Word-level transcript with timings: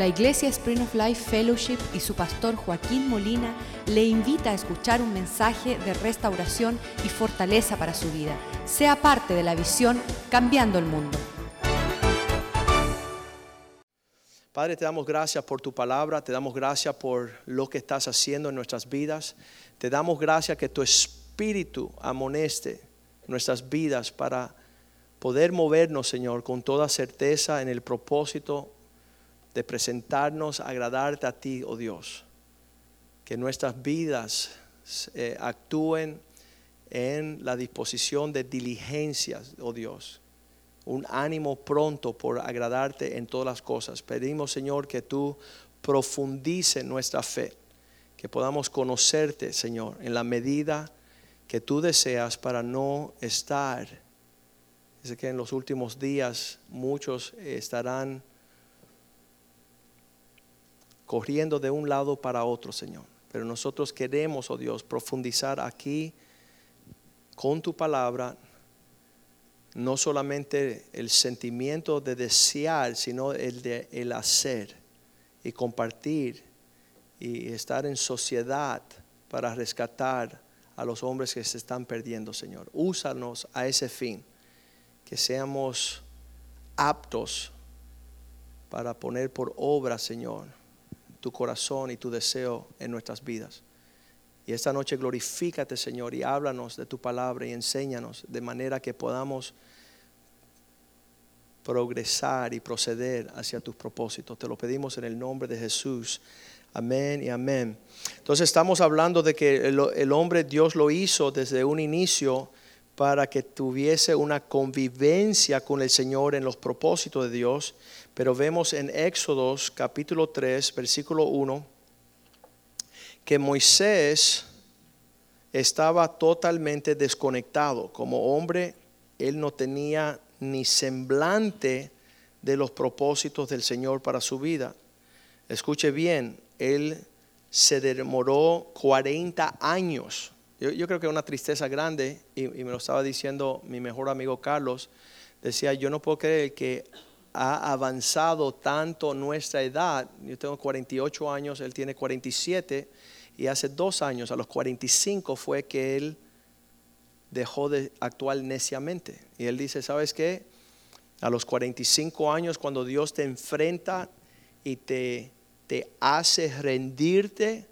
La 0.00 0.06
Iglesia 0.06 0.48
Spring 0.48 0.80
of 0.80 0.94
Life 0.94 1.28
Fellowship 1.28 1.76
y 1.92 2.00
su 2.00 2.14
pastor 2.14 2.56
Joaquín 2.56 3.06
Molina 3.10 3.54
le 3.84 4.02
invita 4.02 4.50
a 4.50 4.54
escuchar 4.54 5.02
un 5.02 5.12
mensaje 5.12 5.76
de 5.80 5.92
restauración 5.92 6.78
y 7.04 7.10
fortaleza 7.10 7.76
para 7.76 7.92
su 7.92 8.10
vida. 8.10 8.34
Sea 8.64 8.96
parte 8.96 9.34
de 9.34 9.42
la 9.42 9.54
visión 9.54 10.00
Cambiando 10.30 10.78
el 10.78 10.86
Mundo. 10.86 11.18
Padre, 14.52 14.74
te 14.74 14.86
damos 14.86 15.04
gracias 15.04 15.44
por 15.44 15.60
tu 15.60 15.74
palabra, 15.74 16.24
te 16.24 16.32
damos 16.32 16.54
gracias 16.54 16.94
por 16.94 17.32
lo 17.44 17.68
que 17.68 17.76
estás 17.76 18.08
haciendo 18.08 18.48
en 18.48 18.54
nuestras 18.54 18.88
vidas. 18.88 19.36
Te 19.76 19.90
damos 19.90 20.18
gracias 20.18 20.56
que 20.56 20.70
tu 20.70 20.80
espíritu 20.80 21.92
amoneste 22.00 22.80
nuestras 23.26 23.68
vidas 23.68 24.10
para 24.10 24.54
poder 25.18 25.52
movernos, 25.52 26.08
Señor, 26.08 26.42
con 26.42 26.62
toda 26.62 26.88
certeza 26.88 27.60
en 27.60 27.68
el 27.68 27.82
propósito 27.82 28.72
de 29.54 29.64
presentarnos, 29.64 30.60
agradarte 30.60 31.26
a 31.26 31.32
ti, 31.32 31.62
oh 31.66 31.76
Dios. 31.76 32.24
Que 33.24 33.36
nuestras 33.36 33.80
vidas 33.82 34.50
eh, 35.14 35.36
actúen 35.40 36.20
en 36.90 37.44
la 37.44 37.56
disposición 37.56 38.32
de 38.32 38.44
diligencias, 38.44 39.54
oh 39.60 39.72
Dios. 39.72 40.20
Un 40.84 41.06
ánimo 41.08 41.56
pronto 41.56 42.16
por 42.16 42.40
agradarte 42.40 43.16
en 43.16 43.26
todas 43.26 43.46
las 43.46 43.62
cosas. 43.62 44.02
Pedimos, 44.02 44.50
Señor, 44.50 44.88
que 44.88 45.02
tú 45.02 45.36
profundice 45.82 46.82
nuestra 46.82 47.22
fe, 47.22 47.52
que 48.16 48.28
podamos 48.28 48.70
conocerte, 48.70 49.52
Señor, 49.52 49.96
en 50.00 50.14
la 50.14 50.24
medida 50.24 50.90
que 51.46 51.60
tú 51.60 51.80
deseas 51.80 52.38
para 52.38 52.62
no 52.62 53.14
estar. 53.20 53.88
Dice 55.02 55.16
que 55.16 55.28
en 55.28 55.36
los 55.36 55.52
últimos 55.52 55.98
días 55.98 56.58
muchos 56.68 57.32
estarán 57.34 58.22
corriendo 61.10 61.58
de 61.58 61.72
un 61.72 61.88
lado 61.88 62.14
para 62.14 62.44
otro, 62.44 62.70
Señor. 62.70 63.02
Pero 63.32 63.44
nosotros 63.44 63.92
queremos, 63.92 64.48
oh 64.48 64.56
Dios, 64.56 64.84
profundizar 64.84 65.58
aquí 65.58 66.12
con 67.34 67.60
tu 67.60 67.74
palabra, 67.74 68.36
no 69.74 69.96
solamente 69.96 70.86
el 70.92 71.10
sentimiento 71.10 72.00
de 72.00 72.14
desear, 72.14 72.94
sino 72.94 73.32
el 73.32 73.60
de 73.60 73.88
el 73.90 74.12
hacer 74.12 74.76
y 75.42 75.50
compartir 75.50 76.44
y 77.18 77.48
estar 77.48 77.86
en 77.86 77.96
sociedad 77.96 78.80
para 79.28 79.52
rescatar 79.52 80.40
a 80.76 80.84
los 80.84 81.02
hombres 81.02 81.34
que 81.34 81.42
se 81.42 81.58
están 81.58 81.86
perdiendo, 81.86 82.32
Señor. 82.32 82.70
Úsanos 82.72 83.48
a 83.52 83.66
ese 83.66 83.88
fin, 83.88 84.22
que 85.04 85.16
seamos 85.16 86.04
aptos 86.76 87.50
para 88.68 88.94
poner 88.94 89.32
por 89.32 89.52
obra, 89.56 89.98
Señor, 89.98 90.59
tu 91.20 91.30
corazón 91.30 91.90
y 91.90 91.96
tu 91.96 92.10
deseo 92.10 92.68
en 92.78 92.90
nuestras 92.90 93.22
vidas. 93.22 93.62
Y 94.46 94.52
esta 94.52 94.72
noche 94.72 94.96
glorifícate, 94.96 95.76
Señor, 95.76 96.14
y 96.14 96.22
háblanos 96.22 96.76
de 96.76 96.86
tu 96.86 96.98
palabra 96.98 97.46
y 97.46 97.52
enséñanos 97.52 98.24
de 98.26 98.40
manera 98.40 98.80
que 98.80 98.94
podamos 98.94 99.54
progresar 101.62 102.54
y 102.54 102.60
proceder 102.60 103.30
hacia 103.34 103.60
tus 103.60 103.76
propósitos. 103.76 104.38
Te 104.38 104.48
lo 104.48 104.56
pedimos 104.56 104.96
en 104.98 105.04
el 105.04 105.18
nombre 105.18 105.46
de 105.46 105.58
Jesús. 105.58 106.20
Amén 106.72 107.22
y 107.22 107.28
amén. 107.28 107.76
Entonces 108.18 108.44
estamos 108.44 108.80
hablando 108.80 109.22
de 109.22 109.34
que 109.34 109.68
el, 109.68 110.12
hombre 110.12 110.44
Dios 110.44 110.74
lo 110.74 110.90
hizo 110.90 111.30
desde 111.30 111.64
un 111.64 111.80
inicio 111.80 112.50
para 112.94 113.28
que 113.28 113.42
tuviese 113.42 114.14
una 114.14 114.40
convivencia 114.40 115.60
con 115.60 115.82
el 115.82 115.90
Señor 115.90 116.34
en 116.34 116.44
los 116.44 116.56
propósitos 116.56 117.24
de 117.24 117.36
Dios. 117.36 117.74
Pero 118.14 118.34
vemos 118.34 118.72
en 118.72 118.90
Éxodos 118.90 119.70
capítulo 119.70 120.28
3, 120.28 120.74
versículo 120.74 121.24
1, 121.24 121.64
que 123.24 123.38
Moisés 123.38 124.46
estaba 125.52 126.08
totalmente 126.08 126.94
desconectado. 126.94 127.92
Como 127.92 128.34
hombre, 128.34 128.74
él 129.18 129.38
no 129.38 129.52
tenía 129.52 130.18
ni 130.40 130.64
semblante 130.64 131.90
de 132.42 132.56
los 132.56 132.70
propósitos 132.72 133.48
del 133.48 133.62
Señor 133.62 134.02
para 134.02 134.20
su 134.20 134.38
vida. 134.38 134.74
Escuche 135.48 135.90
bien, 135.90 136.40
él 136.58 137.04
se 137.48 137.80
demoró 137.80 138.70
40 138.74 139.58
años. 139.60 140.32
Yo, 140.58 140.86
creo 140.86 141.00
que 141.00 141.08
una 141.08 141.22
tristeza 141.22 141.68
grande, 141.68 142.20
y, 142.34 142.44
y 142.44 142.64
me 142.64 142.70
lo 142.70 142.76
estaba 142.76 143.02
diciendo 143.02 143.62
mi 143.64 143.80
mejor 143.80 144.08
amigo 144.08 144.40
Carlos, 144.40 144.90
decía, 145.42 145.72
yo 145.74 145.90
no 145.90 146.02
puedo 146.02 146.18
creer 146.18 146.54
que 146.54 146.84
ha 147.32 147.72
avanzado 147.72 148.52
tanto 148.52 149.14
nuestra 149.14 149.62
edad. 149.62 150.10
Yo 150.22 150.38
tengo 150.38 150.56
48 150.56 151.30
años, 151.30 151.60
él 151.60 151.72
tiene 151.72 151.94
47 151.94 152.88
y 153.36 153.46
hace 153.46 153.68
dos 153.68 154.02
años, 154.02 154.30
a 154.30 154.36
los 154.36 154.46
45 154.46 155.36
fue 155.36 155.64
que 155.64 155.96
él 155.96 156.16
dejó 157.30 157.68
de 157.68 157.92
actuar 158.00 158.38
neciamente. 158.38 159.20
Y 159.38 159.46
él 159.46 159.56
dice, 159.56 159.82
¿sabes 159.82 160.12
qué? 160.12 160.44
A 161.20 161.30
los 161.30 161.44
45 161.44 162.32
años, 162.32 162.58
cuando 162.58 162.84
Dios 162.84 163.14
te 163.14 163.22
enfrenta 163.22 164.10
y 164.64 164.76
te, 164.76 165.30
te 165.66 165.88
hace 166.00 166.52
rendirte, 166.60 167.66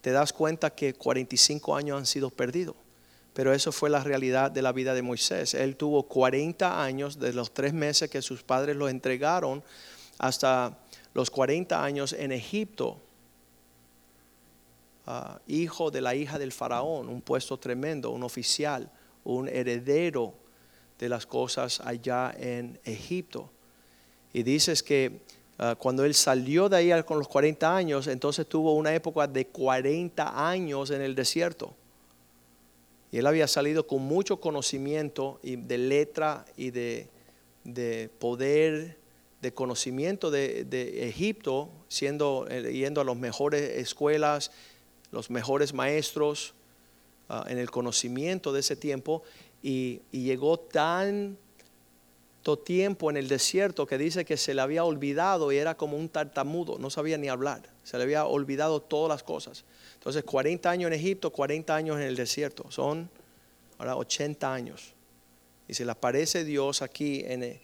te 0.00 0.10
das 0.10 0.32
cuenta 0.32 0.74
que 0.74 0.94
45 0.94 1.76
años 1.76 1.98
han 1.98 2.06
sido 2.06 2.30
perdidos. 2.30 2.76
Pero 3.34 3.52
eso 3.52 3.72
fue 3.72 3.90
la 3.90 4.02
realidad 4.02 4.52
de 4.52 4.62
la 4.62 4.72
vida 4.72 4.94
de 4.94 5.02
Moisés. 5.02 5.54
Él 5.54 5.76
tuvo 5.76 6.04
40 6.04 6.82
años 6.82 7.18
de 7.18 7.32
los 7.32 7.52
tres 7.52 7.74
meses 7.74 8.08
que 8.08 8.22
sus 8.22 8.44
padres 8.44 8.76
lo 8.76 8.88
entregaron 8.88 9.62
hasta 10.18 10.78
los 11.14 11.30
40 11.30 11.82
años 11.82 12.12
en 12.12 12.30
Egipto, 12.30 13.00
ah, 15.06 15.40
hijo 15.48 15.90
de 15.90 16.00
la 16.00 16.14
hija 16.14 16.38
del 16.38 16.52
faraón, 16.52 17.08
un 17.08 17.22
puesto 17.22 17.58
tremendo, 17.58 18.10
un 18.10 18.22
oficial, 18.22 18.90
un 19.24 19.48
heredero 19.48 20.34
de 20.98 21.08
las 21.08 21.26
cosas 21.26 21.80
allá 21.80 22.32
en 22.38 22.78
Egipto. 22.84 23.50
Y 24.32 24.44
dices 24.44 24.82
que 24.82 25.22
ah, 25.58 25.74
cuando 25.76 26.04
él 26.04 26.14
salió 26.14 26.68
de 26.68 26.76
ahí 26.76 27.02
con 27.02 27.18
los 27.18 27.26
40 27.26 27.76
años, 27.76 28.06
entonces 28.06 28.48
tuvo 28.48 28.74
una 28.74 28.94
época 28.94 29.26
de 29.26 29.48
40 29.48 30.48
años 30.48 30.90
en 30.90 31.02
el 31.02 31.16
desierto. 31.16 31.74
Y 33.14 33.18
él 33.18 33.28
había 33.28 33.46
salido 33.46 33.86
con 33.86 34.02
mucho 34.02 34.40
conocimiento 34.40 35.38
y 35.40 35.54
de 35.54 35.78
letra 35.78 36.46
y 36.56 36.72
de, 36.72 37.08
poder, 38.18 38.98
de 39.40 39.54
conocimiento 39.54 40.32
de, 40.32 41.08
Egipto, 41.08 41.70
siendo, 41.86 42.48
eh, 42.50 42.72
yendo 42.72 43.00
a 43.00 43.04
las 43.04 43.14
mejores 43.14 43.78
escuelas, 43.78 44.50
los 45.12 45.30
mejores 45.30 45.74
maestros 45.74 46.54
ah, 47.28 47.44
en 47.46 47.58
el 47.58 47.70
conocimiento 47.70 48.52
de 48.52 48.58
ese 48.58 48.74
tiempo. 48.74 49.22
Y, 49.62 50.00
llegó 50.10 50.58
tiempo 52.44 53.10
en 53.10 53.16
el 53.16 53.26
desierto 53.26 53.86
que 53.86 53.98
dice 53.98 54.24
que 54.24 54.36
se 54.36 54.54
le 54.54 54.60
había 54.60 54.84
olvidado 54.84 55.50
y 55.50 55.56
era 55.56 55.76
como 55.76 55.96
un 55.96 56.08
tartamudo, 56.08 56.78
no 56.78 56.90
sabía 56.90 57.16
ni 57.16 57.28
hablar, 57.28 57.62
se 57.82 57.96
le 57.96 58.04
había 58.04 58.26
olvidado 58.26 58.80
todas 58.82 59.08
las 59.08 59.22
cosas. 59.22 59.64
Entonces, 59.94 60.22
40 60.24 60.70
años 60.70 60.88
en 60.88 60.92
Egipto, 60.92 61.30
40 61.30 61.74
años 61.74 61.96
en 61.96 62.02
el 62.02 62.14
desierto. 62.14 62.70
Son 62.70 63.08
ahora 63.78 63.96
80 63.96 64.52
años. 64.52 64.92
Y 65.66 65.72
se 65.72 65.86
le 65.86 65.92
aparece 65.92 66.44
Dios 66.44 66.82
aquí 66.82 67.22
en, 67.26 67.58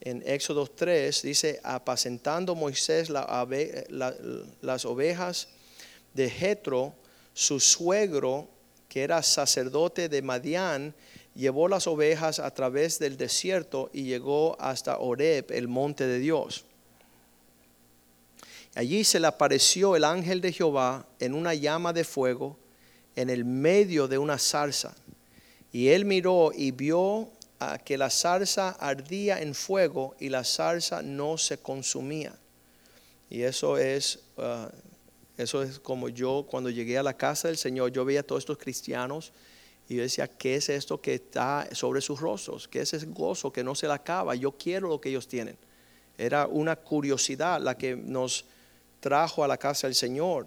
en 0.00 0.22
Éxodo 0.26 0.66
3, 0.66 1.20
dice, 1.20 1.60
apacentando 1.62 2.54
Moisés 2.54 3.10
las 3.10 4.84
ovejas 4.86 5.48
de 6.14 6.30
Jetro, 6.30 6.94
su 7.34 7.60
suegro, 7.60 8.48
que 8.88 9.02
era 9.02 9.22
sacerdote 9.22 10.08
de 10.08 10.22
Madián, 10.22 10.94
llevó 11.34 11.68
las 11.68 11.86
ovejas 11.86 12.38
a 12.38 12.52
través 12.52 12.98
del 12.98 13.16
desierto 13.16 13.90
y 13.92 14.04
llegó 14.04 14.56
hasta 14.60 14.98
Oreb, 14.98 15.50
el 15.50 15.68
monte 15.68 16.06
de 16.06 16.18
Dios. 16.18 16.64
Allí 18.74 19.04
se 19.04 19.20
le 19.20 19.26
apareció 19.26 19.94
el 19.94 20.04
ángel 20.04 20.40
de 20.40 20.52
Jehová 20.52 21.06
en 21.20 21.34
una 21.34 21.54
llama 21.54 21.92
de 21.92 22.04
fuego 22.04 22.56
en 23.16 23.30
el 23.30 23.44
medio 23.44 24.08
de 24.08 24.18
una 24.18 24.38
zarza. 24.38 24.94
Y 25.72 25.88
él 25.88 26.04
miró 26.04 26.50
y 26.52 26.70
vio 26.72 27.28
que 27.84 27.96
la 27.96 28.10
zarza 28.10 28.70
ardía 28.70 29.40
en 29.40 29.54
fuego 29.54 30.14
y 30.18 30.28
la 30.28 30.44
zarza 30.44 31.02
no 31.02 31.38
se 31.38 31.58
consumía. 31.58 32.34
Y 33.30 33.42
eso 33.42 33.78
es, 33.78 34.20
uh, 34.36 34.68
eso 35.36 35.62
es 35.62 35.78
como 35.78 36.08
yo 36.08 36.46
cuando 36.48 36.70
llegué 36.70 36.98
a 36.98 37.02
la 37.02 37.16
casa 37.16 37.48
del 37.48 37.56
Señor, 37.56 37.90
yo 37.90 38.04
veía 38.04 38.20
a 38.20 38.22
todos 38.22 38.42
estos 38.42 38.58
cristianos 38.58 39.32
y 39.88 39.96
yo 39.96 40.02
decía, 40.02 40.28
¿qué 40.28 40.56
es 40.56 40.68
esto 40.68 41.00
que 41.00 41.14
está 41.14 41.68
sobre 41.72 42.00
sus 42.00 42.20
rostros? 42.20 42.68
¿Qué 42.68 42.80
es 42.80 42.94
ese 42.94 43.06
gozo 43.06 43.52
que 43.52 43.62
no 43.62 43.74
se 43.74 43.86
le 43.86 43.92
acaba? 43.92 44.34
Yo 44.34 44.52
quiero 44.52 44.88
lo 44.88 45.00
que 45.00 45.10
ellos 45.10 45.28
tienen. 45.28 45.56
Era 46.16 46.46
una 46.46 46.76
curiosidad 46.76 47.60
la 47.60 47.76
que 47.76 47.94
nos 47.94 48.46
trajo 49.00 49.44
a 49.44 49.48
la 49.48 49.58
casa 49.58 49.86
del 49.86 49.94
Señor. 49.94 50.46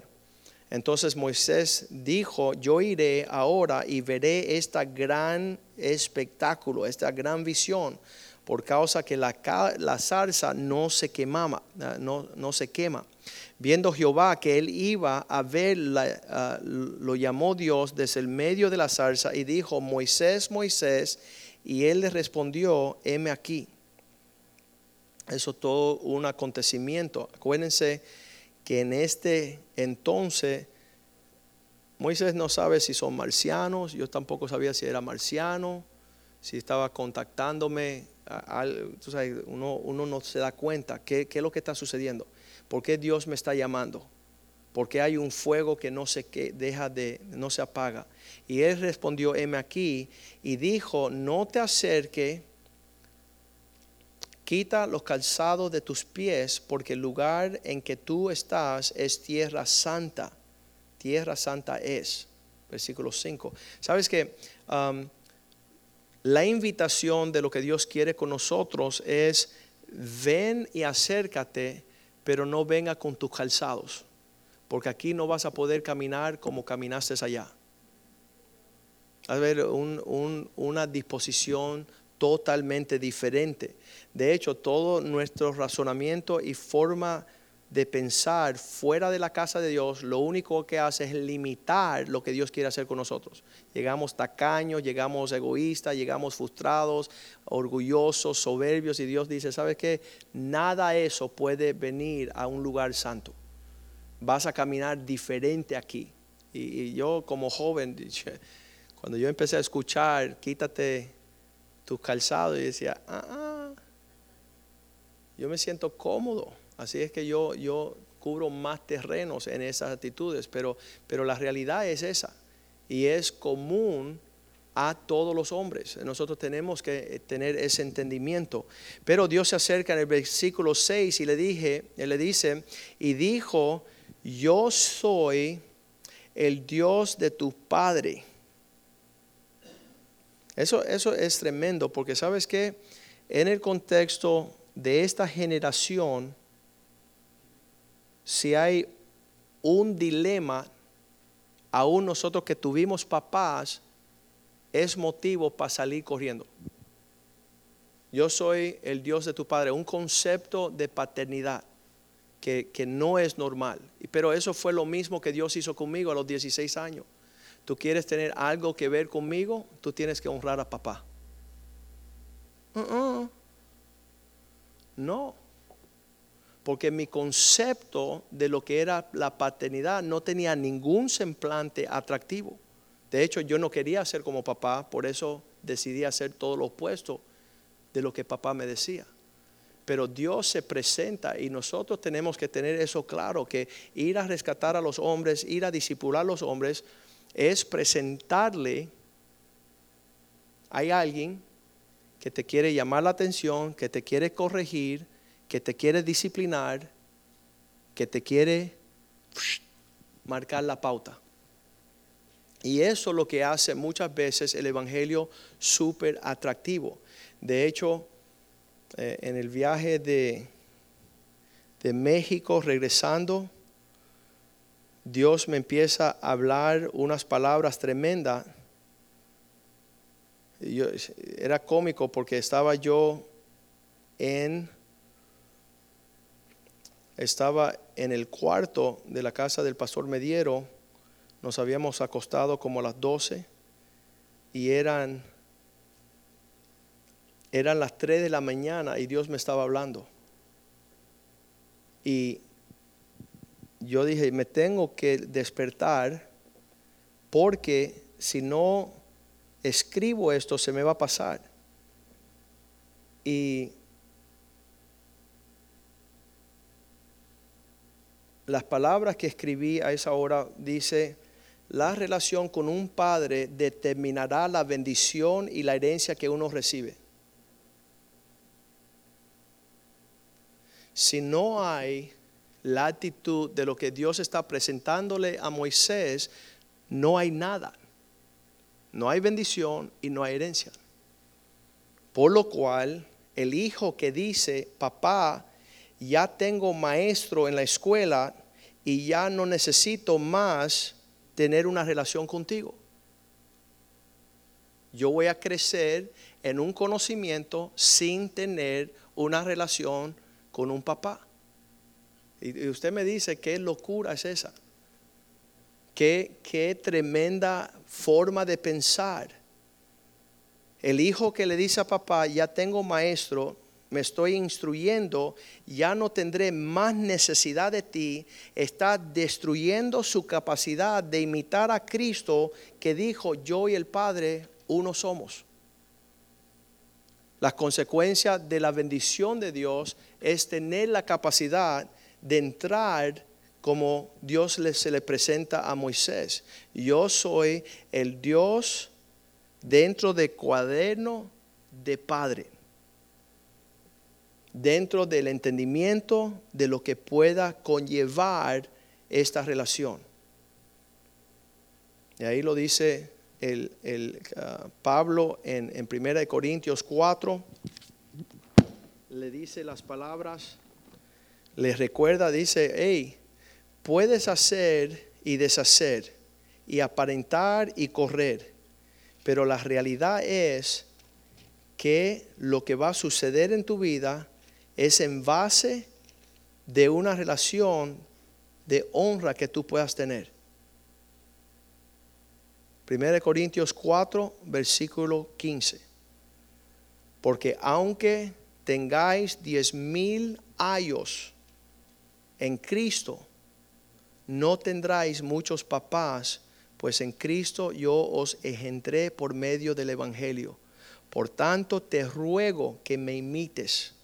Entonces 0.69 1.15
Moisés 1.15 1.87
dijo, 1.89 2.53
yo 2.53 2.81
iré 2.81 3.27
ahora 3.29 3.85
y 3.85 4.01
veré 4.01 4.57
esta 4.57 4.83
gran 4.83 5.59
espectáculo, 5.77 6.85
esta 6.85 7.11
gran 7.11 7.43
visión, 7.43 7.99
por 8.43 8.63
causa 8.63 9.03
que 9.03 9.15
la, 9.15 9.35
la 9.77 9.99
zarza 9.99 10.53
no 10.53 10.89
se 10.89 11.09
quemaba, 11.09 11.61
no 11.99 12.53
se 12.53 12.69
quema. 12.69 13.05
Viendo 13.59 13.91
Jehová 13.91 14.39
que 14.39 14.57
él 14.57 14.69
iba 14.69 15.25
a 15.29 15.41
ver, 15.43 15.77
lo 15.77 17.15
llamó 17.15 17.55
Dios 17.55 17.95
desde 17.95 18.19
el 18.19 18.27
medio 18.27 18.69
de 18.69 18.77
la 18.77 18.89
zarza 18.89 19.35
y 19.35 19.43
dijo, 19.43 19.81
Moisés, 19.81 20.51
Moisés, 20.51 21.19
y 21.63 21.85
él 21.85 22.01
le 22.01 22.09
respondió, 22.09 22.97
heme 23.03 23.31
aquí. 23.31 23.67
Eso 25.27 25.53
todo 25.53 25.97
un 25.99 26.25
acontecimiento. 26.25 27.29
Acuérdense 27.35 28.01
que 28.63 28.81
en 28.81 28.93
este 28.93 29.59
entonces 29.75 30.67
Moisés 31.99 32.35
no 32.35 32.47
sabe 32.47 32.79
si 32.79 32.93
son 32.93 33.15
marcianos, 33.15 33.93
yo 33.93 34.09
tampoco 34.09 34.47
sabía 34.47 34.73
si 34.73 34.85
era 34.85 35.01
marciano, 35.01 35.83
si 36.41 36.57
estaba 36.57 36.93
contactándome, 36.93 38.05
a- 38.27 38.65
tú 39.03 39.09
sabes, 39.11 39.35
uno, 39.47 39.75
uno 39.77 40.05
no 40.05 40.21
se 40.21 40.39
da 40.39 40.51
cuenta 40.51 40.99
qué, 41.03 41.27
qué 41.27 41.39
es 41.39 41.43
lo 41.43 41.51
que 41.51 41.59
está 41.59 41.73
sucediendo, 41.73 42.27
por 42.67 42.83
qué 42.83 42.97
Dios 42.97 43.27
me 43.27 43.35
está 43.35 43.53
llamando, 43.53 44.05
por 44.73 44.89
qué 44.89 45.01
hay 45.01 45.17
un 45.17 45.31
fuego 45.31 45.77
que 45.77 45.91
no 45.91 46.05
se 46.05 46.23
deja 46.53 46.89
de, 46.89 47.21
no 47.29 47.49
se 47.49 47.61
apaga. 47.61 48.07
Y 48.47 48.61
él 48.61 48.79
respondió, 48.79 49.35
heme 49.35 49.57
aquí, 49.57 50.09
y 50.43 50.55
dijo, 50.57 51.09
no 51.09 51.47
te 51.47 51.59
acerque, 51.59 52.43
quita 54.43 54.87
los 54.87 55.03
calzados 55.03 55.71
de 55.71 55.81
tus 55.81 56.05
pies, 56.05 56.59
porque 56.59 56.93
el 56.93 56.99
lugar 56.99 57.59
en 57.63 57.81
que 57.81 57.95
tú 57.95 58.29
estás 58.29 58.93
es 58.95 59.21
tierra 59.21 59.65
santa 59.65 60.31
tierra 60.97 61.35
santa 61.35 61.77
es. 61.77 62.27
Versículo 62.69 63.11
5. 63.11 63.53
Sabes 63.79 64.09
que 64.09 64.35
la 66.23 66.45
invitación 66.45 67.31
de 67.31 67.41
lo 67.41 67.49
que 67.49 67.61
Dios 67.61 67.87
quiere 67.87 68.15
con 68.15 68.29
nosotros 68.29 69.01
es 69.05 69.51
ven 69.87 70.67
y 70.73 70.83
acércate, 70.83 71.85
pero 72.27 72.45
no 72.45 72.65
venga 72.65 72.93
con 72.93 73.15
tus 73.15 73.31
calzados, 73.31 74.03
porque 74.67 74.89
aquí 74.89 75.13
no 75.13 75.27
vas 75.27 75.45
a 75.45 75.51
poder 75.51 75.81
caminar 75.81 76.41
como 76.41 76.65
caminaste 76.65 77.13
allá. 77.23 77.47
A 79.29 79.35
ver, 79.35 79.63
un- 79.65 80.01
un- 80.05 80.49
una 80.57 80.85
disposición 80.87 81.87
totalmente 82.17 82.99
diferente. 82.99 83.77
De 84.13 84.33
hecho, 84.33 84.55
todo 84.57 84.99
nuestro 84.99 85.53
razonamiento 85.53 86.41
y 86.41 86.53
forma 86.53 87.25
de 87.69 87.85
pensar 87.85 88.57
fuera 88.57 89.11
de 89.11 89.19
la 89.19 89.31
casa 89.31 89.59
de 89.59 89.67
Dios, 89.69 90.01
lo 90.01 90.19
único 90.19 90.65
que 90.65 90.79
hace 90.79 91.03
es 91.03 91.13
limitar 91.13 92.07
lo 92.07 92.23
que 92.23 92.31
Dios 92.31 92.49
quiere 92.49 92.67
hacer 92.67 92.87
con 92.87 92.97
nosotros. 92.97 93.43
Llegamos 93.73 94.15
tacaños, 94.15 94.83
llegamos 94.83 95.33
egoístas, 95.33 95.95
llegamos 95.95 96.35
frustrados, 96.35 97.11
orgullosos, 97.45 98.39
soberbios, 98.39 98.99
y 99.01 99.05
Dios 99.05 99.27
dice, 99.27 99.51
¿sabes 99.51 99.75
qué? 99.75 100.01
Nada 100.31 100.95
eso 100.95 101.27
puede 101.27 101.73
venir 101.73 102.31
a 102.35 102.47
un 102.47 102.63
lugar 102.63 102.93
santo. 102.93 103.33
Vas 104.21 104.45
a 104.45 104.53
caminar 104.53 105.05
diferente 105.05 105.75
aquí. 105.75 106.11
Y, 106.53 106.93
yo 106.93 107.23
como 107.25 107.49
joven, 107.49 107.97
cuando 108.95 109.17
yo 109.17 109.27
empecé 109.27 109.57
a 109.57 109.59
escuchar, 109.59 110.39
quítate 110.39 111.11
tus 111.83 111.99
calzados, 111.99 112.57
y 112.57 112.63
decía, 112.63 112.99
ah, 113.07 113.25
ah, 113.29 113.73
yo 115.37 115.49
me 115.49 115.57
siento 115.57 115.95
cómodo. 115.95 116.53
Así 116.77 117.01
es 117.01 117.11
que 117.11 117.25
yo, 117.25 117.55
yo 117.55 117.97
cubro 118.19 118.49
más 118.49 118.85
terrenos 118.85 119.47
en 119.47 119.61
esas 119.61 119.91
actitudes, 119.91 120.47
pero, 120.47 120.77
pero 121.07 121.25
la 121.25 121.35
realidad 121.35 121.87
es 121.87 122.03
esa. 122.03 122.35
Y 122.87 123.05
es 123.05 123.31
común 123.31 124.19
a 124.79 124.93
todos 124.93 125.35
los 125.35 125.51
hombres. 125.51 125.97
Nosotros 125.97 126.37
tenemos 126.37 126.83
que 126.83 127.19
tener 127.25 127.55
ese 127.55 127.81
entendimiento. 127.81 128.67
Pero 129.03 129.27
Dios 129.27 129.49
se 129.49 129.55
acerca 129.55 129.93
en 129.93 129.99
el 129.99 130.05
versículo 130.05 130.75
6 130.75 131.19
y 131.19 131.25
le 131.25 131.35
dije, 131.35 131.85
le 131.97 132.17
dice, 132.17 132.63
y 132.99 133.15
dijo, 133.15 133.83
yo 134.23 134.69
soy 134.69 135.59
el 136.35 136.67
Dios 136.67 137.17
de 137.17 137.31
tu 137.31 137.51
padre. 137.51 138.23
Eso, 140.55 140.83
eso 140.83 141.13
es 141.15 141.39
tremendo 141.39 141.91
porque 141.91 142.15
sabes 142.15 142.45
que 142.45 142.75
en 143.29 143.47
el 143.47 143.59
contexto 143.59 144.55
de 144.75 145.03
esta 145.03 145.27
generación, 145.27 146.35
si 148.27 148.55
hay 148.55 148.85
un 149.61 149.95
dilema, 149.95 150.67
aún 151.71 152.05
nosotros 152.05 152.43
que 152.43 152.57
tuvimos 152.57 153.05
papás, 153.05 153.81
es 154.73 154.97
motivo 154.97 155.49
para 155.49 155.69
salir 155.69 156.03
corriendo. 156.03 156.45
Yo 158.11 158.27
soy 158.27 158.79
el 158.81 159.01
Dios 159.01 159.23
de 159.23 159.33
tu 159.33 159.47
Padre, 159.47 159.71
un 159.71 159.85
concepto 159.85 160.69
de 160.69 160.89
paternidad 160.89 161.63
que, 162.41 162.67
que 162.73 162.85
no 162.85 163.17
es 163.17 163.37
normal. 163.37 163.79
Pero 164.11 164.33
eso 164.33 164.53
fue 164.53 164.73
lo 164.73 164.83
mismo 164.83 165.21
que 165.21 165.31
Dios 165.31 165.55
hizo 165.55 165.73
conmigo 165.73 166.11
a 166.11 166.13
los 166.13 166.27
16 166.27 166.75
años. 166.75 167.05
Tú 167.63 167.77
quieres 167.77 168.05
tener 168.05 168.33
algo 168.35 168.75
que 168.75 168.89
ver 168.89 169.07
conmigo, 169.07 169.65
tú 169.79 169.93
tienes 169.93 170.19
que 170.19 170.27
honrar 170.27 170.59
a 170.59 170.69
papá. 170.69 171.01
No, 174.97 175.33
porque 176.67 176.91
mi 176.91 177.07
concepto 177.07 178.25
de 178.29 178.49
lo 178.49 178.59
que 178.59 178.81
era 178.81 179.07
la 179.13 179.37
paternidad 179.37 180.03
no 180.03 180.19
tenía 180.19 180.53
ningún 180.53 181.07
semblante 181.07 181.87
atractivo. 181.89 182.59
De 183.09 183.23
hecho, 183.23 183.39
yo 183.39 183.57
no 183.57 183.71
quería 183.71 184.03
ser 184.03 184.21
como 184.21 184.43
papá, 184.43 184.89
por 184.89 185.05
eso 185.05 185.41
decidí 185.63 186.03
hacer 186.03 186.33
todo 186.33 186.57
lo 186.57 186.65
opuesto 186.65 187.21
de 187.93 188.01
lo 188.01 188.11
que 188.11 188.25
papá 188.25 188.53
me 188.53 188.65
decía. 188.65 189.07
Pero 189.85 190.07
Dios 190.07 190.49
se 190.49 190.61
presenta 190.61 191.39
y 191.39 191.49
nosotros 191.49 192.01
tenemos 192.01 192.37
que 192.37 192.49
tener 192.49 192.75
eso 192.81 193.07
claro, 193.07 193.45
que 193.45 193.69
ir 193.95 194.17
a 194.17 194.27
rescatar 194.27 194.75
a 194.75 194.81
los 194.81 194.99
hombres, 194.99 195.45
ir 195.45 195.63
a 195.63 195.71
disipular 195.71 196.23
a 196.23 196.25
los 196.25 196.41
hombres, 196.41 196.83
es 197.33 197.63
presentarle, 197.63 198.89
hay 200.69 200.91
alguien 200.91 201.41
que 202.19 202.29
te 202.29 202.43
quiere 202.43 202.73
llamar 202.73 203.03
la 203.03 203.11
atención, 203.11 203.73
que 203.73 203.87
te 203.87 204.03
quiere 204.03 204.33
corregir, 204.33 205.07
que 205.47 205.59
te 205.59 205.75
quiere 205.75 206.03
disciplinar, 206.03 206.89
que 207.95 208.07
te 208.07 208.21
quiere 208.21 208.75
marcar 210.25 210.63
la 210.63 210.79
pauta. 210.79 211.19
Y 212.63 212.81
eso 212.81 213.11
es 213.11 213.15
lo 213.15 213.27
que 213.27 213.43
hace 213.43 213.75
muchas 213.75 214.13
veces 214.13 214.55
el 214.55 214.65
Evangelio 214.65 215.29
súper 215.59 216.19
atractivo. 216.23 216.99
De 217.39 217.65
hecho, 217.65 218.07
eh, 218.97 219.17
en 219.21 219.37
el 219.37 219.49
viaje 219.49 219.99
de, 219.99 220.47
de 221.81 221.93
México 221.93 222.61
regresando, 222.61 223.49
Dios 225.03 225.47
me 225.47 225.57
empieza 225.57 226.17
a 226.21 226.31
hablar 226.31 226.89
unas 226.93 227.23
palabras 227.23 227.79
tremendas. 227.79 228.45
Yo, 230.59 230.87
era 231.37 231.59
cómico 231.59 232.11
porque 232.11 232.37
estaba 232.37 232.75
yo 232.75 233.25
en 234.17 234.69
estaba 237.17 237.75
en 237.95 238.11
el 238.11 238.27
cuarto 238.27 239.01
de 239.05 239.23
la 239.23 239.31
casa 239.31 239.63
del 239.63 239.75
pastor 239.75 240.07
Mediero, 240.07 240.65
nos 241.41 241.59
habíamos 241.59 242.01
acostado 242.01 242.59
como 242.59 242.79
a 242.79 242.83
las 242.83 242.99
12 242.99 243.45
y 244.53 244.69
eran 244.69 245.23
eran 247.51 247.79
las 247.79 247.97
3 247.97 248.21
de 248.21 248.29
la 248.29 248.41
mañana 248.41 248.99
y 248.99 249.07
Dios 249.07 249.29
me 249.29 249.37
estaba 249.37 249.63
hablando. 249.63 250.07
Y 252.03 252.41
yo 253.79 254.05
dije, 254.05 254.31
me 254.31 254.45
tengo 254.45 254.95
que 254.95 255.17
despertar 255.17 256.29
porque 257.29 258.03
si 258.17 258.41
no 258.41 258.93
escribo 259.63 260.31
esto 260.31 260.57
se 260.57 260.71
me 260.71 260.83
va 260.83 260.91
a 260.91 260.97
pasar. 260.97 261.41
Y 263.23 263.71
las 268.47 268.63
palabras 268.63 269.17
que 269.17 269.27
escribí 269.27 269.81
a 269.81 269.91
esa 269.91 270.13
hora 270.13 270.47
dice, 270.57 271.17
la 271.69 271.93
relación 271.93 272.47
con 272.47 272.69
un 272.69 272.87
padre 272.87 273.47
determinará 273.47 274.47
la 274.47 274.63
bendición 274.63 275.49
y 275.51 275.63
la 275.63 275.75
herencia 275.75 276.15
que 276.15 276.29
uno 276.29 276.49
recibe. 276.49 276.95
Si 280.93 281.19
no 281.19 281.63
hay 281.63 282.13
la 282.63 282.87
actitud 282.87 283.51
de 283.51 283.65
lo 283.65 283.75
que 283.75 283.91
Dios 283.91 284.19
está 284.19 284.47
presentándole 284.47 285.37
a 285.41 285.49
Moisés, 285.49 286.31
no 286.89 287.17
hay 287.17 287.31
nada. 287.31 287.73
No 288.93 289.09
hay 289.09 289.19
bendición 289.19 289.91
y 290.01 290.09
no 290.09 290.23
hay 290.23 290.35
herencia. 290.35 290.71
Por 292.13 292.31
lo 292.31 292.49
cual, 292.49 293.05
el 293.35 293.53
hijo 293.53 293.97
que 293.97 294.13
dice, 294.13 294.69
papá, 294.77 295.45
ya 295.99 296.27
tengo 296.27 296.73
maestro 296.73 297.47
en 297.47 297.55
la 297.55 297.63
escuela 297.63 298.35
y 298.83 299.05
ya 299.05 299.29
no 299.29 299.45
necesito 299.45 300.17
más 300.17 300.95
tener 301.35 301.67
una 301.67 301.83
relación 301.83 302.25
contigo. 302.27 302.73
Yo 304.93 305.11
voy 305.11 305.27
a 305.27 305.39
crecer 305.39 306.11
en 306.41 306.59
un 306.59 306.73
conocimiento 306.73 307.71
sin 307.75 308.29
tener 308.29 308.93
una 309.15 309.43
relación 309.43 310.15
con 310.51 310.71
un 310.71 310.81
papá. 310.81 311.27
Y 312.39 312.67
usted 312.67 312.91
me 312.91 313.03
dice, 313.03 313.37
¿qué 313.37 313.59
locura 313.59 314.13
es 314.13 314.25
esa? 314.25 314.53
Qué, 315.93 316.37
qué 316.43 316.75
tremenda 316.75 317.73
forma 317.85 318.45
de 318.45 318.57
pensar. 318.57 319.29
El 320.81 320.99
hijo 320.99 321.33
que 321.33 321.45
le 321.45 321.57
dice 321.57 321.81
a 321.81 321.87
papá, 321.87 322.27
ya 322.27 322.47
tengo 322.47 322.83
maestro, 322.83 323.57
me 323.89 324.01
estoy 324.01 324.33
instruyendo, 324.35 325.35
ya 325.65 325.95
no 325.95 326.09
tendré 326.09 326.51
más 326.51 326.93
necesidad 326.93 327.71
de 327.71 327.81
ti, 327.81 328.25
está 328.53 328.97
destruyendo 328.97 330.03
su 330.03 330.25
capacidad 330.25 331.03
de 331.03 331.21
imitar 331.21 331.71
a 331.71 331.85
Cristo 331.85 332.51
que 332.79 332.93
dijo, 332.93 333.35
yo 333.35 333.69
y 333.69 333.75
el 333.75 333.87
Padre 333.87 334.47
uno 334.67 334.93
somos. 334.93 335.45
Las 337.39 337.53
consecuencias 337.53 338.49
de 338.49 338.59
la 338.59 338.71
bendición 338.71 339.39
de 339.39 339.51
Dios 339.51 339.95
es 340.19 340.47
tener 340.47 340.89
la 340.89 341.05
capacidad 341.05 341.87
de 342.21 342.37
entrar 342.39 343.25
como 343.61 344.09
Dios 344.21 344.59
se 344.73 344.91
le 344.91 345.01
presenta 345.01 345.69
a 345.69 345.75
Moisés. 345.75 346.43
Yo 346.73 347.09
soy 347.09 347.63
el 347.91 348.21
Dios 348.21 348.89
dentro 349.61 350.13
de 350.13 350.31
cuaderno 350.31 351.29
de 351.83 351.97
Padre 351.97 352.56
dentro 354.61 355.05
del 355.05 355.27
entendimiento 355.27 356.33
de 356.53 356.67
lo 356.67 356.83
que 356.83 356.95
pueda 356.95 357.53
conllevar 357.53 358.67
esta 359.09 359.41
relación. 359.43 359.99
Y 362.19 362.23
ahí 362.23 362.41
lo 362.41 362.55
dice 362.55 363.11
el, 363.39 363.71
uh, 364.35 364.69
Pablo 364.81 365.39
en, 365.43 365.71
en 365.75 365.87
1 365.91 366.27
Corintios 366.27 366.81
4, 366.81 367.43
le 369.09 369.31
dice 369.31 369.63
las 369.63 369.81
palabras, 369.81 370.57
le 371.55 371.75
recuerda, 371.75 372.31
dice, 372.31 372.73
hey, 372.75 373.17
puedes 373.83 374.27
hacer 374.27 375.09
y 375.23 375.37
deshacer 375.37 376.13
y 376.65 376.79
aparentar 376.79 377.71
y 377.75 377.89
correr, 377.89 378.51
pero 379.23 379.45
la 379.45 379.57
realidad 379.57 380.23
es 380.23 380.85
que 381.77 382.27
lo 382.37 382.63
que 382.63 382.75
va 382.75 382.89
a 382.89 382.93
suceder 382.93 383.53
en 383.53 383.63
tu 383.63 383.77
vida 383.77 384.27
es 384.77 385.01
en 385.01 385.25
base 385.25 385.87
de 386.67 386.87
una 386.87 387.15
relación 387.15 387.97
de 388.67 388.87
honra 388.93 389.33
que 389.33 389.47
tú 389.47 389.65
puedas 389.65 389.95
tener. 389.95 390.31
1 392.89 393.21
Corintios 393.21 393.73
4, 393.73 394.33
versículo 394.45 395.29
15. 395.35 395.81
Porque 397.19 397.57
aunque 397.59 398.31
tengáis 398.63 399.41
diez 399.41 399.73
mil 399.73 400.39
años 400.57 401.33
en 402.39 402.57
Cristo, 402.57 403.25
no 404.27 404.57
tendráis 404.59 405.23
muchos 405.23 405.63
papás, 405.63 406.41
pues 406.77 407.01
en 407.01 407.11
Cristo 407.11 407.71
yo 407.71 407.95
os 407.95 408.37
engendré 408.43 409.09
por 409.09 409.33
medio 409.33 409.73
del 409.73 409.89
Evangelio. 409.89 410.57
Por 411.09 411.29
tanto, 411.29 411.81
te 411.81 412.03
ruego 412.05 412.79
que 412.83 412.97
me 412.97 413.15
imites 413.15 413.96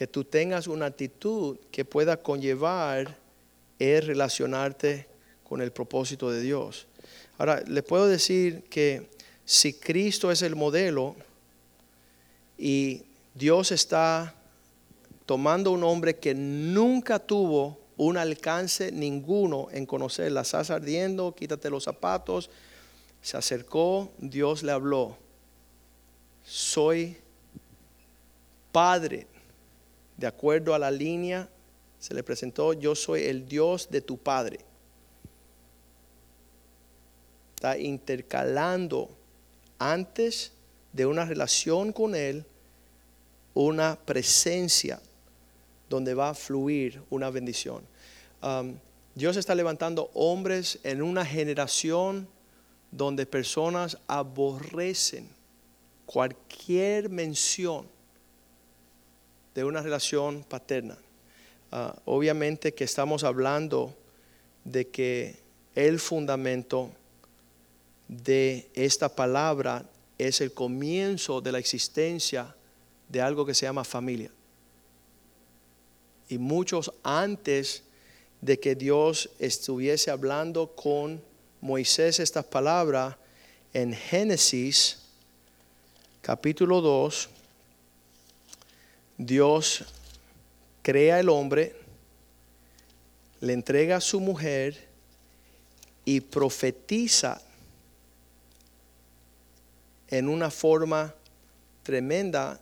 que 0.00 0.06
tú 0.06 0.24
tengas 0.24 0.66
una 0.66 0.86
actitud 0.86 1.58
que 1.70 1.84
pueda 1.84 2.16
conllevar 2.16 3.18
es 3.78 4.06
relacionarte 4.06 5.06
con 5.46 5.60
el 5.60 5.72
propósito 5.72 6.30
de 6.30 6.40
Dios. 6.40 6.86
Ahora, 7.36 7.62
le 7.66 7.82
puedo 7.82 8.08
decir 8.08 8.62
que 8.70 9.10
si 9.44 9.74
Cristo 9.74 10.30
es 10.30 10.40
el 10.40 10.56
modelo 10.56 11.16
y 12.56 13.02
Dios 13.34 13.72
está 13.72 14.34
tomando 15.26 15.70
un 15.70 15.84
hombre 15.84 16.16
que 16.16 16.34
nunca 16.34 17.18
tuvo 17.18 17.78
un 17.98 18.16
alcance 18.16 18.90
ninguno 18.90 19.68
en 19.70 19.84
conocerla, 19.84 20.40
estás 20.40 20.70
ardiendo, 20.70 21.34
quítate 21.34 21.68
los 21.68 21.84
zapatos, 21.84 22.48
se 23.20 23.36
acercó, 23.36 24.10
Dios 24.16 24.62
le 24.62 24.72
habló, 24.72 25.18
soy 26.42 27.18
padre 28.72 29.26
de 30.20 30.26
acuerdo 30.26 30.74
a 30.74 30.78
la 30.78 30.90
línea, 30.90 31.48
se 31.98 32.12
le 32.12 32.22
presentó, 32.22 32.74
yo 32.74 32.94
soy 32.94 33.22
el 33.22 33.48
Dios 33.48 33.88
de 33.90 34.02
tu 34.02 34.18
Padre. 34.18 34.60
Está 37.54 37.78
intercalando 37.78 39.08
antes 39.78 40.52
de 40.92 41.06
una 41.06 41.24
relación 41.24 41.92
con 41.92 42.14
Él 42.14 42.44
una 43.54 43.98
presencia 43.98 45.00
donde 45.88 46.12
va 46.12 46.28
a 46.28 46.34
fluir 46.34 47.02
una 47.08 47.30
bendición. 47.30 47.82
Um, 48.42 48.76
Dios 49.14 49.38
está 49.38 49.54
levantando 49.54 50.10
hombres 50.12 50.78
en 50.82 51.00
una 51.00 51.24
generación 51.24 52.28
donde 52.90 53.24
personas 53.24 53.96
aborrecen 54.06 55.30
cualquier 56.04 57.08
mención 57.08 57.86
de 59.54 59.64
una 59.64 59.82
relación 59.82 60.44
paterna. 60.44 60.96
Ah, 61.72 61.96
obviamente 62.04 62.74
que 62.74 62.84
estamos 62.84 63.24
hablando 63.24 63.94
de 64.64 64.88
que 64.88 65.36
el 65.74 66.00
fundamento 66.00 66.90
de 68.08 68.68
esta 68.74 69.08
palabra 69.08 69.84
es 70.18 70.40
el 70.40 70.52
comienzo 70.52 71.40
de 71.40 71.52
la 71.52 71.58
existencia 71.58 72.54
de 73.08 73.20
algo 73.20 73.46
que 73.46 73.54
se 73.54 73.66
llama 73.66 73.84
familia. 73.84 74.30
Y 76.28 76.38
muchos 76.38 76.92
antes 77.02 77.82
de 78.40 78.58
que 78.58 78.74
Dios 78.74 79.30
estuviese 79.38 80.10
hablando 80.10 80.68
con 80.74 81.22
Moisés 81.60 82.20
estas 82.20 82.44
palabras, 82.44 83.16
en 83.72 83.92
Génesis 83.92 84.98
capítulo 86.22 86.80
2, 86.80 87.28
Dios 89.26 89.84
crea 90.80 91.20
el 91.20 91.28
hombre, 91.28 91.76
le 93.40 93.52
entrega 93.52 93.96
a 93.96 94.00
su 94.00 94.18
mujer 94.18 94.88
y 96.06 96.22
profetiza 96.22 97.38
en 100.08 100.26
una 100.26 100.50
forma 100.50 101.14
tremenda. 101.82 102.58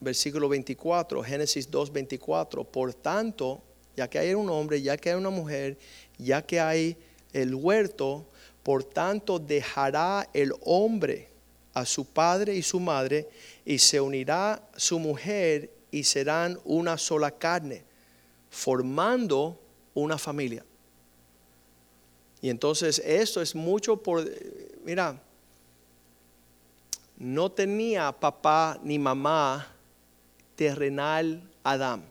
Versículo 0.00 0.48
24, 0.48 1.22
Génesis 1.24 1.70
2, 1.70 1.92
24. 1.92 2.64
Por 2.64 2.94
tanto, 2.94 3.60
ya 3.94 4.08
que 4.08 4.18
hay 4.18 4.32
un 4.32 4.48
hombre, 4.48 4.80
ya 4.80 4.96
que 4.96 5.10
hay 5.10 5.16
una 5.16 5.28
mujer, 5.28 5.76
ya 6.16 6.40
que 6.40 6.58
hay 6.58 6.96
el 7.34 7.54
huerto, 7.54 8.24
por 8.62 8.82
tanto 8.82 9.38
dejará 9.38 10.30
el 10.32 10.54
hombre 10.62 11.29
a 11.74 11.84
su 11.86 12.04
padre 12.04 12.54
y 12.54 12.62
su 12.62 12.80
madre 12.80 13.28
y 13.64 13.78
se 13.78 14.00
unirá 14.00 14.62
su 14.76 14.98
mujer 14.98 15.70
y 15.90 16.04
serán 16.04 16.58
una 16.64 16.96
sola 16.98 17.30
carne, 17.30 17.84
formando 18.50 19.60
una 19.94 20.18
familia. 20.18 20.64
Y 22.42 22.48
entonces 22.48 23.00
esto 23.04 23.42
es 23.42 23.54
mucho 23.54 23.96
por, 23.96 24.28
mira, 24.84 25.20
no 27.18 27.52
tenía 27.52 28.12
papá 28.12 28.78
ni 28.82 28.98
mamá 28.98 29.66
terrenal 30.56 31.42
Adán, 31.62 32.02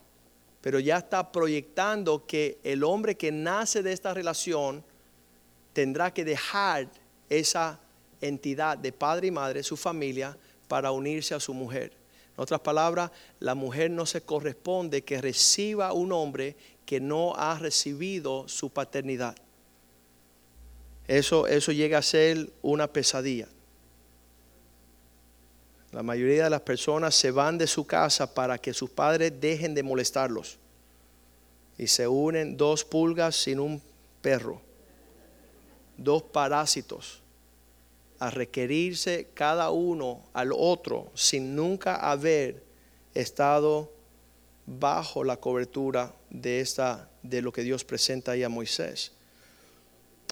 pero 0.60 0.78
ya 0.78 0.98
está 0.98 1.32
proyectando 1.32 2.24
que 2.26 2.58
el 2.62 2.84
hombre 2.84 3.16
que 3.16 3.32
nace 3.32 3.82
de 3.82 3.92
esta 3.92 4.14
relación 4.14 4.84
tendrá 5.72 6.12
que 6.12 6.24
dejar 6.24 6.88
esa 7.28 7.80
entidad 8.20 8.78
de 8.78 8.92
padre 8.92 9.28
y 9.28 9.30
madre, 9.30 9.62
su 9.62 9.76
familia, 9.76 10.36
para 10.68 10.92
unirse 10.92 11.34
a 11.34 11.40
su 11.40 11.52
mujer. 11.52 11.92
En 12.36 12.42
otras 12.42 12.60
palabras, 12.60 13.10
la 13.40 13.54
mujer 13.54 13.90
no 13.90 14.06
se 14.06 14.20
corresponde 14.20 15.02
que 15.02 15.20
reciba 15.20 15.92
un 15.92 16.12
hombre 16.12 16.56
que 16.86 17.00
no 17.00 17.34
ha 17.34 17.58
recibido 17.58 18.48
su 18.48 18.70
paternidad. 18.70 19.36
Eso, 21.06 21.46
eso 21.46 21.72
llega 21.72 21.98
a 21.98 22.02
ser 22.02 22.52
una 22.62 22.86
pesadilla. 22.86 23.48
La 25.90 26.04
mayoría 26.04 26.44
de 26.44 26.50
las 26.50 26.60
personas 26.60 27.16
se 27.16 27.32
van 27.32 27.58
de 27.58 27.66
su 27.66 27.84
casa 27.84 28.32
para 28.32 28.58
que 28.58 28.72
sus 28.72 28.90
padres 28.90 29.32
dejen 29.40 29.74
de 29.74 29.82
molestarlos. 29.82 30.56
Y 31.76 31.88
se 31.88 32.06
unen 32.06 32.56
dos 32.56 32.84
pulgas 32.84 33.34
sin 33.34 33.58
un 33.58 33.82
perro, 34.22 34.60
dos 35.96 36.22
parásitos 36.22 37.20
a 38.20 38.30
requerirse 38.30 39.28
cada 39.34 39.70
uno 39.70 40.22
al 40.34 40.52
otro 40.52 41.10
sin 41.14 41.56
nunca 41.56 41.96
haber 41.96 42.62
estado 43.14 43.90
bajo 44.66 45.24
la 45.24 45.38
cobertura 45.38 46.14
de 46.28 46.60
esta 46.60 47.08
de 47.22 47.42
lo 47.42 47.52
que 47.52 47.62
Dios 47.62 47.84
presenta 47.84 48.32
ahí 48.32 48.42
a 48.42 48.48
Moisés. 48.48 49.12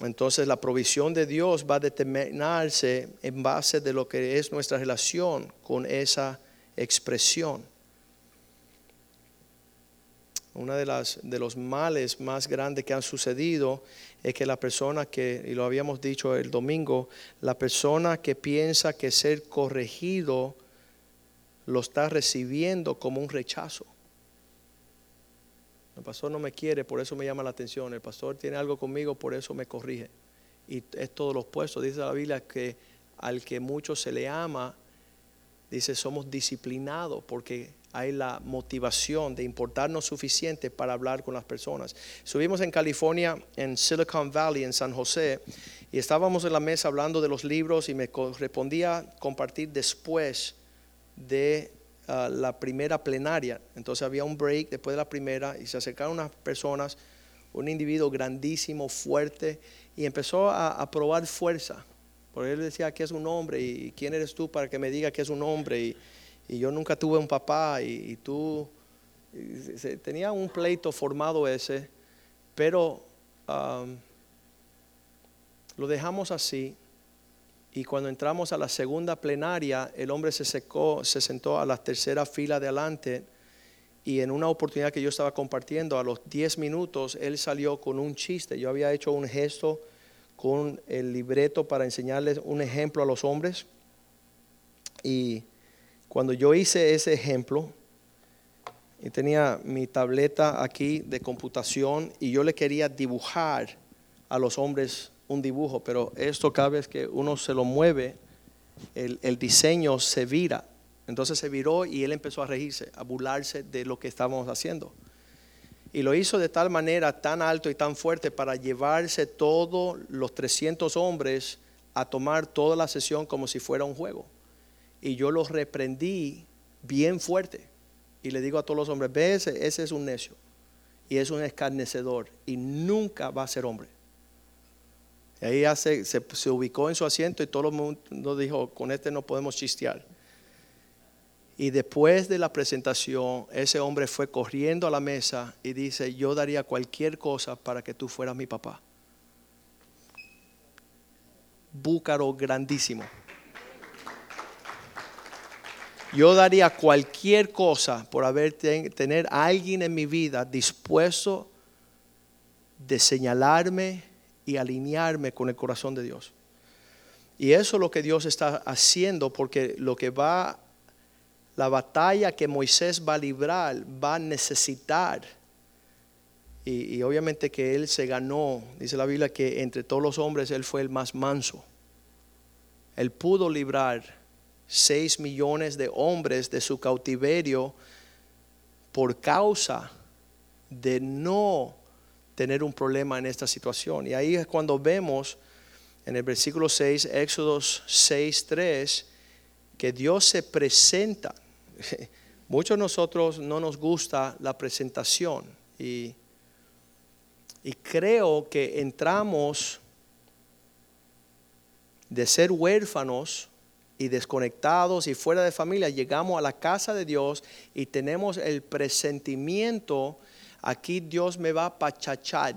Entonces 0.03 0.47
la 0.47 0.61
provisión 0.61 1.13
de 1.13 1.25
Dios 1.25 1.65
va 1.69 1.75
a 1.75 1.79
determinarse 1.79 3.09
en 3.21 3.43
base 3.43 3.81
de 3.81 3.91
lo 3.91 4.07
que 4.07 4.37
es 4.37 4.51
nuestra 4.51 4.77
relación 4.77 5.51
con 5.61 5.85
esa 5.85 6.39
expresión. 6.77 7.63
Una 10.53 10.75
de 10.75 10.85
las 10.85 11.19
de 11.21 11.39
los 11.39 11.55
males 11.55 12.19
más 12.19 12.47
grandes 12.47 12.83
que 12.83 12.93
han 12.93 13.01
sucedido 13.01 13.83
es 14.23 14.33
que 14.33 14.45
la 14.45 14.59
persona 14.59 15.05
que 15.05 15.45
y 15.47 15.53
lo 15.53 15.63
habíamos 15.63 16.01
dicho 16.01 16.35
el 16.35 16.51
domingo, 16.51 17.09
la 17.41 17.57
persona 17.57 18.17
que 18.17 18.35
piensa 18.35 18.93
que 18.93 19.11
ser 19.11 19.43
corregido 19.43 20.55
lo 21.65 21.79
está 21.81 22.09
recibiendo 22.09 22.95
como 22.97 23.21
un 23.21 23.29
rechazo. 23.29 23.85
El 25.95 26.03
pastor 26.03 26.31
no 26.31 26.39
me 26.39 26.51
quiere, 26.51 26.83
por 26.83 26.99
eso 26.99 27.15
me 27.15 27.25
llama 27.25 27.43
la 27.43 27.49
atención. 27.51 27.93
El 27.93 28.01
pastor 28.01 28.37
tiene 28.37 28.57
algo 28.57 28.77
conmigo, 28.77 29.15
por 29.15 29.33
eso 29.33 29.53
me 29.53 29.65
corrige. 29.65 30.09
Y 30.67 30.81
es 30.93 31.11
todo 31.11 31.33
lo 31.33 31.41
opuesto. 31.41 31.81
Dice 31.81 31.99
la 31.99 32.13
Biblia 32.13 32.39
que 32.41 32.75
al 33.17 33.43
que 33.43 33.59
mucho 33.59 33.95
se 33.95 34.11
le 34.11 34.27
ama, 34.27 34.73
dice, 35.69 35.93
somos 35.95 36.31
disciplinados 36.31 37.23
porque 37.25 37.71
hay 37.91 38.11
la 38.11 38.39
motivación 38.43 39.35
de 39.35 39.43
importarnos 39.43 40.05
suficiente 40.05 40.69
para 40.69 40.93
hablar 40.93 41.23
con 41.23 41.33
las 41.33 41.43
personas. 41.43 41.95
Subimos 42.23 42.61
en 42.61 42.71
California, 42.71 43.37
en 43.55 43.77
Silicon 43.77 44.31
Valley, 44.31 44.63
en 44.63 44.73
San 44.73 44.93
José, 44.93 45.39
y 45.91 45.97
estábamos 45.97 46.45
en 46.45 46.53
la 46.53 46.59
mesa 46.59 46.87
hablando 46.87 47.19
de 47.19 47.29
los 47.29 47.43
libros 47.43 47.89
y 47.89 47.95
me 47.95 48.09
correspondía 48.09 49.05
compartir 49.19 49.69
después 49.69 50.55
de 51.15 51.71
ah, 52.07 52.29
la 52.31 52.59
primera 52.59 53.03
plenaria. 53.03 53.59
Entonces 53.75 54.03
había 54.03 54.23
un 54.23 54.37
break 54.37 54.69
después 54.69 54.93
de 54.93 54.97
la 54.97 55.09
primera 55.09 55.57
y 55.57 55.65
se 55.65 55.77
acercaron 55.77 56.13
unas 56.13 56.31
personas, 56.31 56.97
un 57.53 57.67
individuo 57.67 58.11
grandísimo, 58.11 58.87
fuerte, 58.87 59.59
y 59.95 60.05
empezó 60.05 60.49
a, 60.49 60.89
probar 60.91 61.25
fuerza. 61.25 61.83
Porque 62.33 62.53
él 62.53 62.59
decía 62.59 62.93
que 62.93 63.03
es 63.03 63.11
un 63.11 63.25
hombre 63.25 63.59
y 63.59 63.91
quién 63.97 64.13
eres 64.13 64.35
tú 64.35 64.49
para 64.49 64.69
que 64.69 64.77
me 64.77 64.91
diga 64.91 65.09
que 65.09 65.23
es 65.23 65.29
un 65.29 65.41
hombre. 65.41 65.95
Yo 66.57 66.71
nunca 66.71 66.95
tuve 66.95 67.17
un 67.17 67.27
papá 67.27 67.81
y, 67.81 68.15
tú... 68.17 68.67
tenía 70.03 70.31
un 70.31 70.49
pleito 70.49 70.91
formado 70.91 71.47
ese, 71.47 71.89
pero 72.55 73.03
lo 75.77 75.87
dejamos 75.87 76.31
así 76.31 76.75
y 77.73 77.83
cuando 77.83 78.09
entramos 78.09 78.51
a 78.51 78.57
la 78.57 78.67
segunda 78.67 79.15
plenaria, 79.15 79.91
el 79.95 80.09
hombre 80.09 80.31
se, 80.31 80.43
secó, 80.43 81.03
se 81.03 81.21
sentó 81.21 81.59
a 81.59 81.65
la 81.65 81.77
tercera 81.77 82.25
fila 82.25 82.59
de 82.59 82.67
adelante 82.67 83.23
y 84.03 84.21
en 84.21 84.31
una 84.31 84.47
oportunidad 84.47 84.91
que 84.91 85.01
yo 85.01 85.09
estaba 85.09 85.33
compartiendo, 85.33 85.99
a 85.99 86.03
los 86.03 86.21
10 86.25 86.57
minutos, 86.57 87.17
él 87.21 87.37
salió 87.37 87.79
con 87.79 87.99
un 87.99 88.15
chiste. 88.15 88.57
Yo 88.57 88.69
había 88.69 88.91
hecho 88.91 89.11
un 89.11 89.27
gesto 89.27 89.79
con 90.35 90.81
el 90.87 91.13
libreto 91.13 91.67
para 91.67 91.83
enseñarles 91.83 92.39
un 92.43 92.61
ejemplo 92.61 93.03
a 93.03 93.05
los 93.05 93.23
hombres. 93.23 93.67
Y 95.03 95.43
cuando 96.09 96.33
yo 96.33 96.53
hice 96.53 96.93
ese 96.93 97.13
ejemplo, 97.13 97.71
y 99.01 99.09
tenía 99.09 99.59
mi 99.63 99.87
tableta 99.87 100.61
aquí 100.61 100.99
de 100.99 101.21
computación 101.21 102.11
y 102.19 102.31
yo 102.31 102.43
le 102.43 102.53
quería 102.53 102.89
dibujar 102.89 103.77
a 104.27 104.37
los 104.37 104.57
hombres 104.57 105.11
un 105.27 105.41
dibujo, 105.41 105.81
pero 105.83 106.11
esto 106.15 106.51
cada 106.51 106.69
vez 106.69 106.87
que 106.87 107.07
uno 107.07 107.37
se 107.37 107.53
lo 107.53 107.63
mueve, 107.63 108.15
el, 108.95 109.37
diseño 109.37 109.99
se 109.99 110.25
vira. 110.25 110.65
Entonces 111.07 111.39
se 111.39 111.49
viró 111.49 111.85
y 111.85 112.03
él 112.03 112.11
empezó 112.11 112.41
a 112.41 112.47
reírse, 112.47 112.91
a 112.95 113.03
burlarse 113.03 113.63
de 113.63 113.85
lo 113.85 113.99
que 113.99 114.07
estábamos 114.07 114.47
haciendo. 114.47 114.91
Y 115.93 116.01
lo 116.01 116.13
hizo 116.13 116.37
de 116.37 116.49
tal 116.49 116.69
manera, 116.69 117.21
tan 117.21 117.41
alto 117.41 117.69
y 117.69 117.75
tan 117.75 117.95
fuerte, 117.95 118.31
para 118.31 118.55
llevarse 118.55 119.25
todos 119.25 119.99
los 120.09 120.35
300 120.35 120.97
hombres 120.97 121.59
a 121.93 122.05
tomar 122.05 122.45
toda 122.45 122.75
la 122.75 122.87
sesión 122.87 123.25
como 123.25 123.47
si 123.47 123.59
fuera 123.59 123.85
un 123.85 123.95
juego. 123.95 124.25
Y 125.01 125.15
yo 125.15 125.31
los 125.31 125.49
reprendí 125.49 126.45
bien 126.83 127.19
fuerte. 127.19 127.67
Y 128.21 128.31
le 128.31 128.41
digo 128.41 128.57
a 128.57 128.63
todos 128.63 128.77
los 128.77 128.89
hombres, 128.89 129.11
ve 129.11 129.33
ese, 129.33 129.65
ese 129.65 129.83
es 129.83 129.91
un 129.91 130.05
necio. 130.05 130.33
Y 131.07 131.17
es 131.17 131.31
un 131.31 131.41
escarnecedor. 131.41 132.29
Y 132.45 132.57
nunca 132.57 133.29
va 133.29 133.43
a 133.43 133.47
ser 133.47 133.65
hombre. 133.65 133.87
Y 135.41 135.45
ahí 135.45 135.75
se, 135.75 136.03
se, 136.03 136.49
ubicó 136.49 136.89
en 136.89 136.95
su 136.95 137.05
asiento 137.05 137.41
y 137.41 137.47
todo 137.47 137.69
el 137.69 137.73
mundo 137.73 138.35
dijo, 138.35 138.69
con 138.71 138.91
este 138.91 139.09
no 139.09 139.21
podemos 139.21 139.55
chistear. 139.55 140.05
Y 141.57 141.71
después 141.71 142.27
de 142.27 142.37
la 142.37 142.51
presentación, 142.51 143.45
ese 143.51 143.79
hombre 143.79 144.07
fue 144.07 144.29
corriendo 144.29 144.87
a 144.87 144.91
la 144.91 144.99
mesa 144.99 145.55
y 145.63 145.73
dice, 145.73 146.13
yo 146.13 146.35
daría 146.35 146.63
cualquier 146.63 147.17
cosa 147.17 147.55
para 147.55 147.81
que 147.81 147.93
tú 147.93 148.07
fueras 148.07 148.35
mi 148.35 148.47
papá. 148.47 148.81
Búcaro 151.71 152.33
grandísimo. 152.33 153.03
Yo 156.13 156.33
daría 156.33 156.69
cualquier 156.69 157.51
cosa 157.51 158.07
por 158.09 158.25
haber 158.25 158.53
tener 158.53 159.27
a 159.29 159.45
alguien 159.45 159.81
en 159.81 159.93
mi 159.93 160.05
vida 160.05 160.43
dispuesto 160.43 161.49
de 162.87 162.97
señalarme, 162.97 164.09
y 164.49 164.57
alinearme 164.57 165.31
con 165.31 165.47
el 165.49 165.55
corazón 165.55 165.93
de 165.95 166.03
Dios. 166.03 166.33
Y 167.37 167.53
eso 167.53 167.77
es 167.77 167.79
lo 167.79 167.91
que 167.91 168.01
Dios 168.01 168.25
está 168.25 168.57
haciendo 168.65 169.31
porque 169.31 169.75
lo 169.77 169.95
que 169.95 170.09
va, 170.09 170.59
la 171.55 171.69
batalla 171.69 172.31
que 172.31 172.47
Moisés 172.47 173.07
va 173.07 173.13
a 173.13 173.17
librar, 173.17 173.77
va 174.03 174.15
a 174.15 174.19
necesitar. 174.19 175.21
Y, 176.65 177.01
obviamente 177.01 177.49
que 177.49 177.73
él 177.75 177.87
se 177.87 178.05
ganó, 178.05 178.61
dice 178.79 178.97
la 178.97 179.05
Biblia 179.05 179.29
que 179.29 179.61
entre 179.61 179.83
todos 179.83 180.03
los 180.03 180.19
hombres 180.19 180.51
él 180.51 180.63
fue 180.63 180.81
el 180.81 180.89
más 180.89 181.15
manso. 181.15 181.63
Él 182.95 183.11
pudo 183.11 183.49
librar 183.49 184.18
seis 184.71 185.19
millones 185.19 185.77
de 185.77 185.89
hombres 185.91 186.51
de 186.51 186.61
su 186.61 186.79
cautiverio 186.79 187.73
por 188.91 189.19
causa 189.19 189.91
de 190.69 190.99
no 190.99 191.75
tener 192.35 192.63
un 192.63 192.71
problema 192.71 193.17
en 193.17 193.25
esta 193.25 193.47
situación. 193.47 194.05
Y 194.05 194.13
ahí 194.13 194.35
es 194.35 194.45
cuando 194.45 194.77
vemos 194.77 195.39
en 196.05 196.15
el 196.15 196.21
versículo 196.21 196.69
6, 196.69 197.05
Éxodos 197.05 197.81
6, 197.87 198.45
3, 198.45 199.05
que 199.75 199.91
Dios 199.91 200.25
se 200.25 200.43
presenta. 200.43 201.33
Muchos 202.47 202.77
de 202.77 202.79
nosotros 202.79 203.39
no 203.39 203.59
nos 203.59 203.75
gusta 203.75 204.35
la 204.39 204.55
presentación 204.55 205.45
y, 205.79 206.13
y 207.63 207.73
creo 207.73 208.47
que 208.49 208.79
entramos 208.79 209.79
de 212.07 212.27
ser 212.27 212.51
huérfanos 212.51 213.49
y 213.99 214.07
desconectados 214.07 215.05
y 215.05 215.13
fuera 215.13 215.43
de 215.43 215.51
familia, 215.51 215.89
llegamos 215.89 216.39
a 216.39 216.41
la 216.41 216.53
casa 216.53 216.95
de 216.95 217.05
Dios 217.05 217.43
y 217.75 217.85
tenemos 217.85 218.37
el 218.37 218.63
presentimiento 218.63 220.17
aquí 220.61 220.99
Dios 220.99 221.37
me 221.37 221.51
va 221.51 221.65
a 221.65 221.79
pachachar 221.79 222.55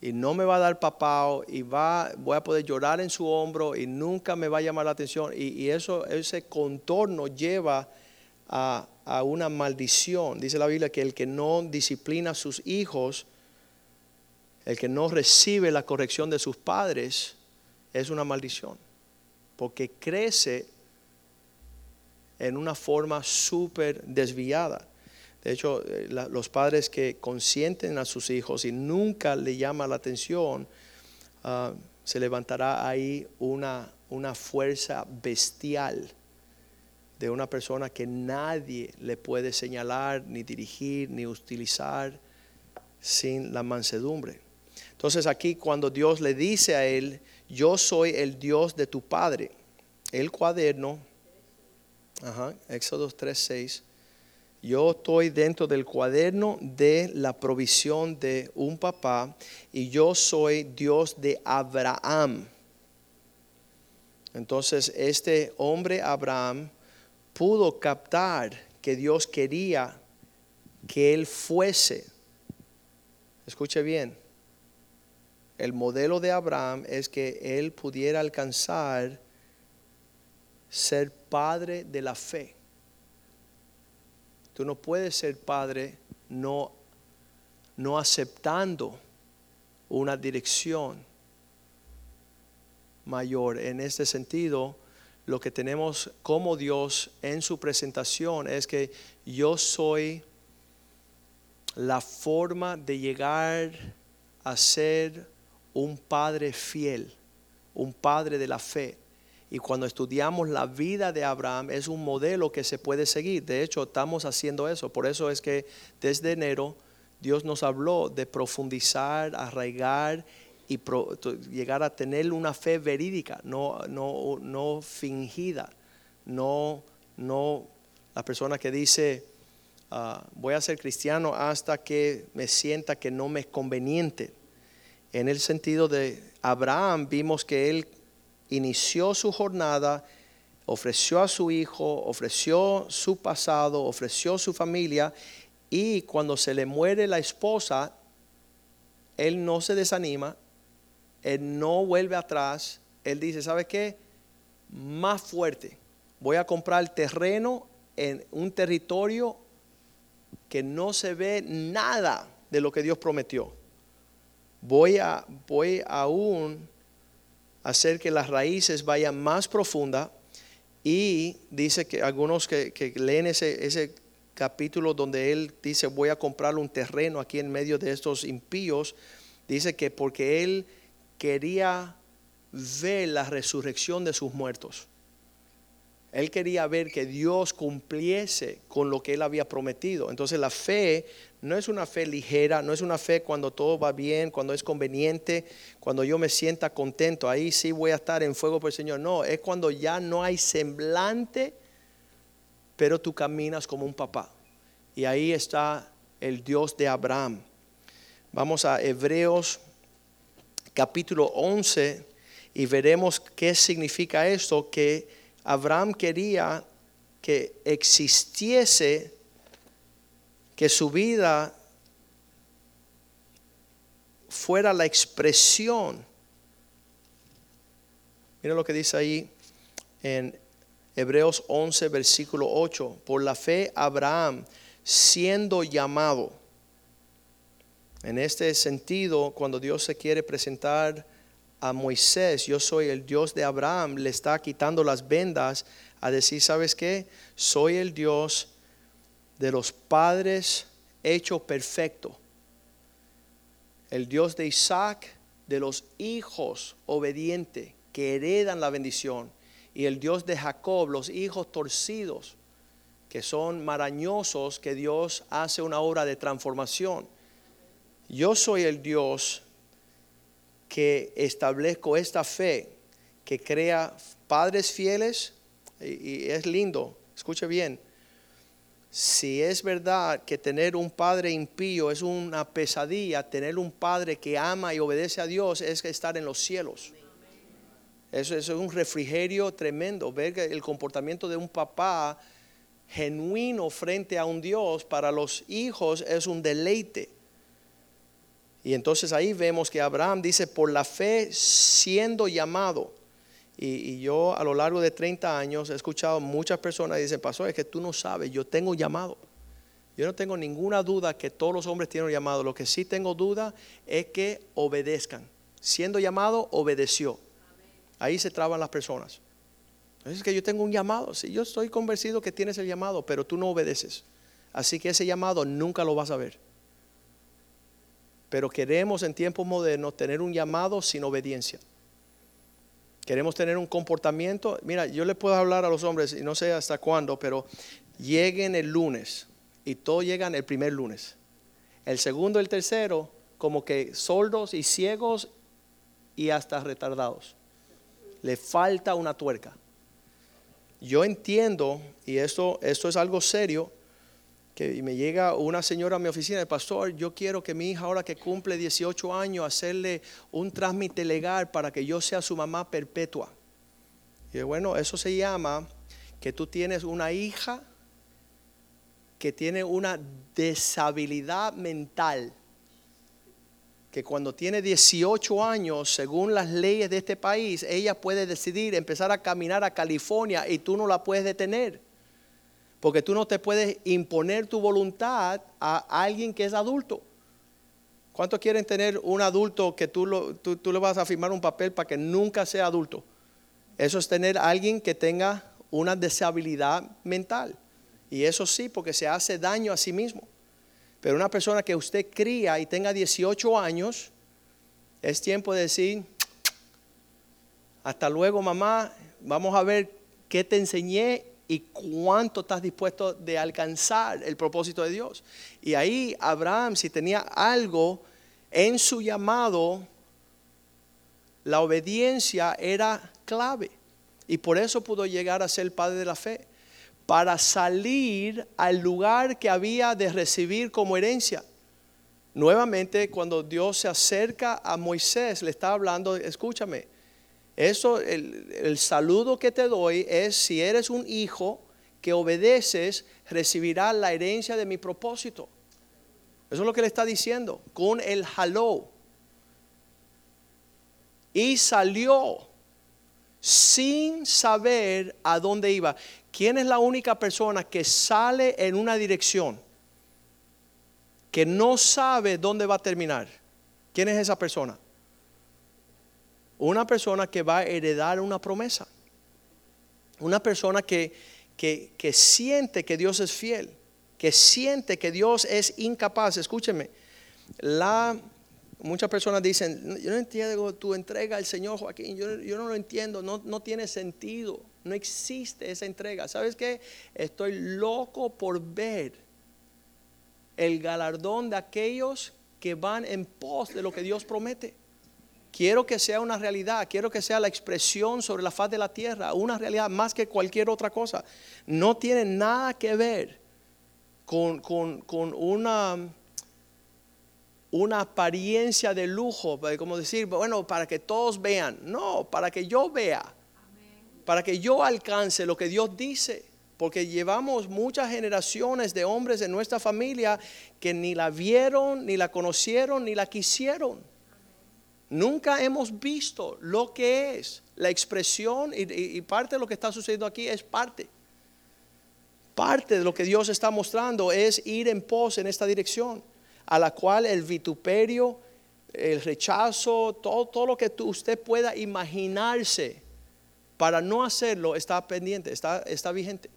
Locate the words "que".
10.90-11.02, 11.14-11.26, 14.78-14.88, 26.88-27.16, 37.90-38.06, 68.82-68.96, 70.88-71.14, 77.08-77.40, 95.40-95.50, 98.66-98.92, 112.52-112.64, 115.40-115.66, 128.58-128.70, 131.78-132.26, 132.96-133.10, 137.44-137.70, 160.48-160.62, 162.70-162.82, 167.98-168.10, 171.86-172.02, 172.48-172.72, 172.72-172.92, 179.74-179.90, 186.90-187.04, 189.02-189.14, 214.70-215.08, 217.20-217.60, 220.58-220.68, 228.64-228.72, 257.92-258.16, 263.08-263.22, 264.58-264.74, 270.68-271.12, 273.24-273.38, 280.24-280.38, 284.16-284.38, 299.70-299.80, 306.96-307.02, 307.54-307.64, 311.18-311.28, 312.54-312.64, 314.06-314.40, 320.22-320.32, 322.20-322.30, 324.78-324.90, 343.64-343.94, 354.58-354.82, 357.44-357.54, 358.02-358.16, 361.70-361.86, 366.20-366.32, 369.20-369.30, 373.92-374.02, 386.32-386.44, 389.76-389.86, 391.86-391.96, 394.80-394.92, 401.62-401.76, 429.38-429.48, 439.36-439.50, 442.00-442.12, 446.72-446.82, 457.64-457.82, 461.32-461.44, 467.28-467.42, 470.82-471.12, 471.56-472.12, 472.84-472.96, 474.16-474.32, 474.98-475.12, 492.58-492.74, 493.92-494.02, 495.86-495.98, 497.10-497.22, 500.14-500.28, 502.74-502.94, 510.86-510.98, 512.50-512.66, 514.42-514.58, 515.56-515.68, 520.78-520.94, 526.92-527.38, 529.66-529.74, 533.14-533.24, 540.76-540.92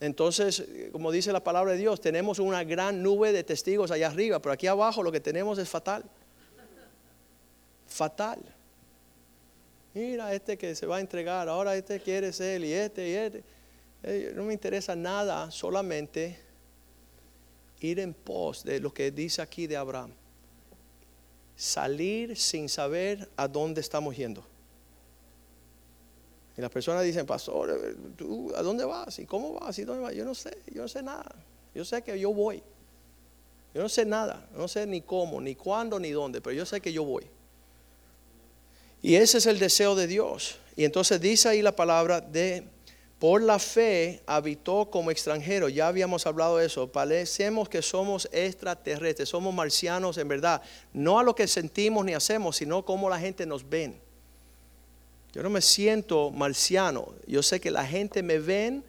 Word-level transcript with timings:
Entonces, 0.00 0.64
como 0.90 1.12
dice 1.12 1.32
la 1.32 1.44
palabra 1.44 1.72
de 1.72 1.78
Dios, 1.78 2.00
tenemos 2.00 2.40
una 2.40 2.64
gran 2.64 3.00
nube 3.02 3.30
de 3.30 3.44
testigos 3.44 3.92
allá 3.92 4.08
arriba, 4.08 4.40
pero 4.40 4.52
aquí 4.54 4.66
abajo 4.66 5.04
lo 5.04 5.12
que 5.12 5.20
tenemos 5.20 5.58
es 5.58 5.68
fatal 5.68 6.04
fatal. 7.94 8.40
Mira, 9.94 10.34
este 10.34 10.58
que 10.58 10.74
se 10.74 10.86
va 10.86 10.96
a 10.96 11.00
entregar, 11.00 11.48
ahora 11.48 11.76
este 11.76 12.00
quiere 12.00 12.32
ser 12.32 12.64
y 12.64 12.72
este 12.72 13.08
y 13.08 13.12
este. 13.12 14.34
No 14.34 14.42
me 14.44 14.52
interesa 14.52 14.96
nada, 14.96 15.50
solamente 15.50 16.38
ir 17.80 18.00
en 18.00 18.12
pos 18.12 18.64
de 18.64 18.80
lo 18.80 18.92
que 18.92 19.12
dice 19.12 19.40
aquí 19.40 19.66
de 19.66 19.76
Abraham. 19.76 20.10
Salir 21.56 22.36
sin 22.36 22.68
saber 22.68 23.30
a 23.36 23.46
dónde 23.46 23.80
estamos 23.80 24.16
yendo. 24.16 24.44
Y 26.56 26.60
las 26.60 26.70
personas 26.70 27.04
dicen, 27.04 27.26
pastor, 27.26 27.70
eh, 27.70 27.96
¿tú 28.16 28.52
a 28.56 28.62
dónde 28.62 28.84
vas? 28.84 29.18
¿Y 29.20 29.26
cómo 29.26 29.54
vas? 29.54 29.78
¿Y 29.78 29.84
dónde 29.84 30.02
vas? 30.02 30.14
Yo 30.14 30.24
no 30.24 30.34
sé, 30.34 30.56
yo 30.72 30.82
no 30.82 30.88
sé 30.88 31.02
nada. 31.02 31.34
Yo 31.74 31.84
sé 31.84 32.02
que 32.02 32.18
yo 32.18 32.32
voy. 32.32 32.62
Yo 33.72 33.82
no 33.82 33.88
sé 33.88 34.04
nada, 34.04 34.48
no 34.56 34.68
sé 34.68 34.86
ni 34.86 35.00
cómo, 35.00 35.40
ni 35.40 35.56
cuándo, 35.56 35.98
ni 35.98 36.10
dónde, 36.10 36.40
pero 36.40 36.54
yo 36.54 36.64
sé 36.64 36.80
que 36.80 36.92
yo 36.92 37.04
voy. 37.04 37.28
Y 39.04 39.16
ese 39.16 39.36
es 39.36 39.44
el 39.44 39.58
deseo 39.58 39.94
de 39.94 40.06
Dios. 40.06 40.56
Y 40.76 40.84
entonces 40.86 41.20
dice 41.20 41.50
ahí 41.50 41.60
la 41.60 41.76
palabra 41.76 42.22
de, 42.22 42.64
por 43.18 43.42
la 43.42 43.58
fe 43.58 44.22
habitó 44.24 44.88
como 44.90 45.10
extranjero. 45.10 45.68
Ya 45.68 45.88
habíamos 45.88 46.26
hablado 46.26 46.56
de 46.56 46.64
eso. 46.64 46.90
Parecemos 46.90 47.68
que 47.68 47.82
somos 47.82 48.26
extraterrestres, 48.32 49.28
somos 49.28 49.52
marcianos 49.52 50.16
en 50.16 50.26
verdad. 50.26 50.62
No 50.94 51.18
a 51.18 51.22
lo 51.22 51.34
que 51.34 51.46
sentimos 51.46 52.02
ni 52.02 52.14
hacemos, 52.14 52.56
sino 52.56 52.82
cómo 52.82 53.10
la 53.10 53.20
gente 53.20 53.44
nos 53.44 53.68
ven. 53.68 53.94
Yo 55.34 55.42
no 55.42 55.50
me 55.50 55.60
siento 55.60 56.30
marciano. 56.30 57.12
Yo 57.26 57.42
sé 57.42 57.60
que 57.60 57.70
la 57.70 57.84
gente 57.86 58.22
me 58.22 58.38
ven, 58.38 58.82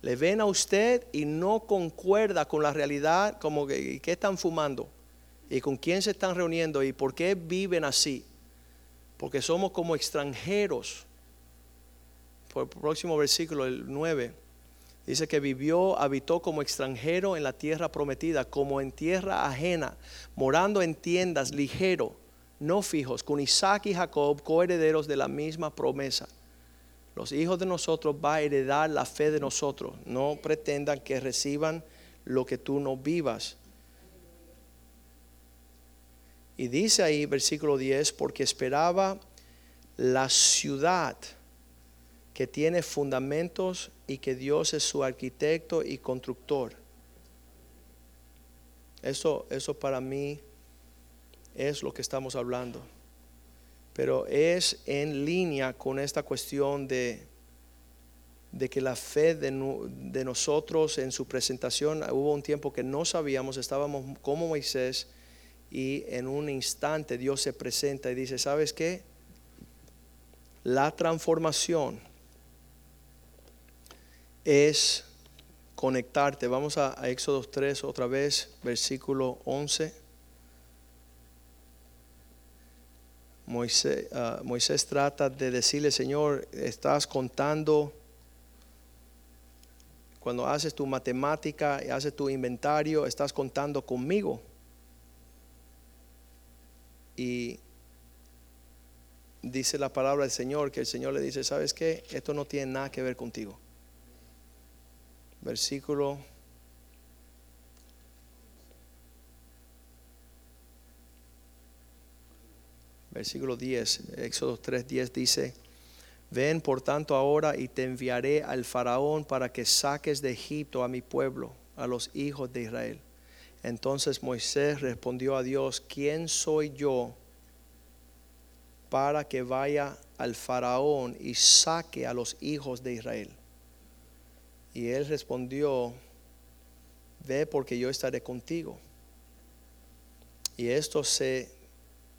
le 0.00 0.16
ven 0.16 0.40
a 0.40 0.46
usted 0.46 1.06
y 1.12 1.26
no 1.26 1.60
concuerda 1.66 2.48
con 2.48 2.62
la 2.62 2.72
realidad, 2.72 3.38
como 3.38 3.66
que 3.66 4.00
qué 4.00 4.12
están 4.12 4.38
fumando 4.38 4.88
y 5.50 5.60
con 5.60 5.76
quién 5.76 6.00
se 6.00 6.12
están 6.12 6.34
reuniendo 6.34 6.82
y 6.82 6.94
por 6.94 7.14
qué 7.14 7.34
viven 7.34 7.84
así 7.84 8.24
porque 9.20 9.42
somos 9.42 9.72
como 9.72 9.94
extranjeros. 9.94 11.04
Por 12.54 12.62
el 12.62 12.68
próximo 12.70 13.18
versículo, 13.18 13.66
el 13.66 13.84
9, 13.86 14.32
dice 15.06 15.28
que 15.28 15.40
vivió, 15.40 15.98
habitó 15.98 16.40
como 16.40 16.62
extranjero 16.62 17.36
en 17.36 17.42
la 17.42 17.52
tierra 17.52 17.92
prometida, 17.92 18.46
como 18.46 18.80
en 18.80 18.92
tierra 18.92 19.46
ajena, 19.46 19.98
morando 20.36 20.80
en 20.80 20.94
tiendas, 20.94 21.54
ligero, 21.54 22.16
no 22.60 22.80
fijos, 22.80 23.22
con 23.22 23.40
Isaac 23.40 23.86
y 23.86 23.94
Jacob, 23.94 24.42
coherederos 24.42 25.06
de 25.06 25.18
la 25.18 25.28
misma 25.28 25.68
promesa. 25.76 26.26
Los 27.14 27.32
hijos 27.32 27.58
de 27.58 27.66
nosotros 27.66 28.16
va 28.24 28.36
a 28.36 28.40
heredar 28.40 28.88
la 28.88 29.04
fe 29.04 29.30
de 29.30 29.38
nosotros. 29.38 29.96
No 30.06 30.38
pretendan 30.42 30.98
que 30.98 31.20
reciban 31.20 31.84
lo 32.24 32.46
que 32.46 32.56
tú 32.56 32.80
no 32.80 32.96
vivas. 32.96 33.58
Y 36.60 36.68
dice 36.68 37.02
ahí, 37.02 37.24
versículo 37.24 37.78
10, 37.78 38.12
porque 38.12 38.42
esperaba 38.42 39.18
la 39.96 40.28
ciudad 40.28 41.16
que 42.34 42.46
tiene 42.46 42.82
fundamentos 42.82 43.90
y 44.06 44.18
que 44.18 44.34
Dios 44.34 44.74
es 44.74 44.82
su 44.82 45.02
arquitecto 45.02 45.82
y 45.82 45.96
constructor. 45.96 46.74
Eso, 49.00 49.46
eso 49.48 49.72
para 49.72 50.02
mí 50.02 50.38
es 51.54 51.82
lo 51.82 51.94
que 51.94 52.02
estamos 52.02 52.36
hablando. 52.36 52.82
Pero 53.94 54.26
es 54.26 54.82
en 54.84 55.24
línea 55.24 55.72
con 55.72 55.98
esta 55.98 56.22
cuestión 56.24 56.86
de, 56.86 57.26
de 58.52 58.68
que 58.68 58.82
la 58.82 58.96
fe 58.96 59.34
de, 59.34 59.50
de 60.12 60.24
nosotros 60.26 60.98
en 60.98 61.10
su 61.10 61.26
presentación, 61.26 62.02
hubo 62.12 62.34
un 62.34 62.42
tiempo 62.42 62.70
que 62.70 62.82
no 62.82 63.06
sabíamos, 63.06 63.56
estábamos 63.56 64.18
como 64.20 64.46
Moisés 64.46 65.06
y 65.70 66.04
en 66.08 66.26
un 66.26 66.48
instante 66.48 67.16
Dios 67.16 67.40
se 67.40 67.52
presenta 67.52 68.10
y 68.10 68.14
dice, 68.14 68.38
¿sabes 68.38 68.72
qué? 68.72 69.02
La 70.64 70.90
transformación 70.90 72.00
es 74.44 75.04
conectarte. 75.74 76.48
Vamos 76.48 76.76
a, 76.76 76.94
Éxodo 77.08 77.42
3 77.42 77.84
otra 77.84 78.06
vez, 78.06 78.50
versículo 78.62 79.38
11. 79.44 79.94
Moisés, 83.46 84.06
ah, 84.12 84.40
Moisés 84.44 84.86
trata 84.86 85.30
de 85.30 85.50
decirle, 85.50 85.90
Señor, 85.90 86.46
estás 86.52 87.06
contando, 87.06 87.92
cuando 90.20 90.46
haces 90.46 90.74
tu 90.74 90.86
matemática 90.86 91.80
y 91.84 91.90
haces 91.90 92.14
tu 92.14 92.28
inventario, 92.28 93.06
estás 93.06 93.32
contando 93.32 93.82
conmigo. 93.82 94.42
Y 97.16 97.58
dice 99.42 99.78
la 99.78 99.92
palabra 99.92 100.24
del 100.24 100.30
Señor 100.30 100.70
que 100.70 100.80
el 100.80 100.86
Señor 100.86 101.14
le 101.14 101.20
dice, 101.20 101.44
¿sabes 101.44 101.74
qué? 101.74 102.04
Esto 102.10 102.34
no 102.34 102.44
tiene 102.44 102.72
nada 102.72 102.90
que 102.90 103.02
ver 103.02 103.16
contigo. 103.16 103.58
Versículo 105.42 106.18
versículo 113.10 113.56
10, 113.56 114.18
Éxodo 114.18 114.56
3, 114.58 114.86
10 114.86 115.12
dice, 115.12 115.54
ven 116.30 116.60
por 116.60 116.80
tanto 116.80 117.16
ahora 117.16 117.56
y 117.56 117.68
te 117.68 117.84
enviaré 117.84 118.42
al 118.42 118.64
faraón 118.64 119.24
para 119.24 119.52
que 119.52 119.64
saques 119.64 120.22
de 120.22 120.30
Egipto 120.30 120.84
a 120.84 120.88
mi 120.88 121.02
pueblo, 121.02 121.52
a 121.76 121.86
los 121.86 122.10
hijos 122.14 122.52
de 122.52 122.62
Israel. 122.62 123.00
Entonces 123.62 124.22
Moisés 124.22 124.80
respondió 124.80 125.36
a 125.36 125.42
Dios, 125.42 125.80
¿quién 125.80 126.28
soy 126.28 126.70
yo 126.70 127.14
para 128.88 129.24
que 129.24 129.42
vaya 129.42 129.96
al 130.18 130.34
faraón 130.34 131.16
y 131.20 131.34
saque 131.34 132.06
a 132.06 132.14
los 132.14 132.36
hijos 132.40 132.82
de 132.82 132.94
Israel? 132.94 133.30
Y 134.72 134.88
él 134.88 135.06
respondió, 135.06 135.92
ve 137.26 137.46
porque 137.46 137.78
yo 137.78 137.90
estaré 137.90 138.22
contigo. 138.22 138.78
Y 140.56 140.68
esto 140.68 141.04
se 141.04 141.48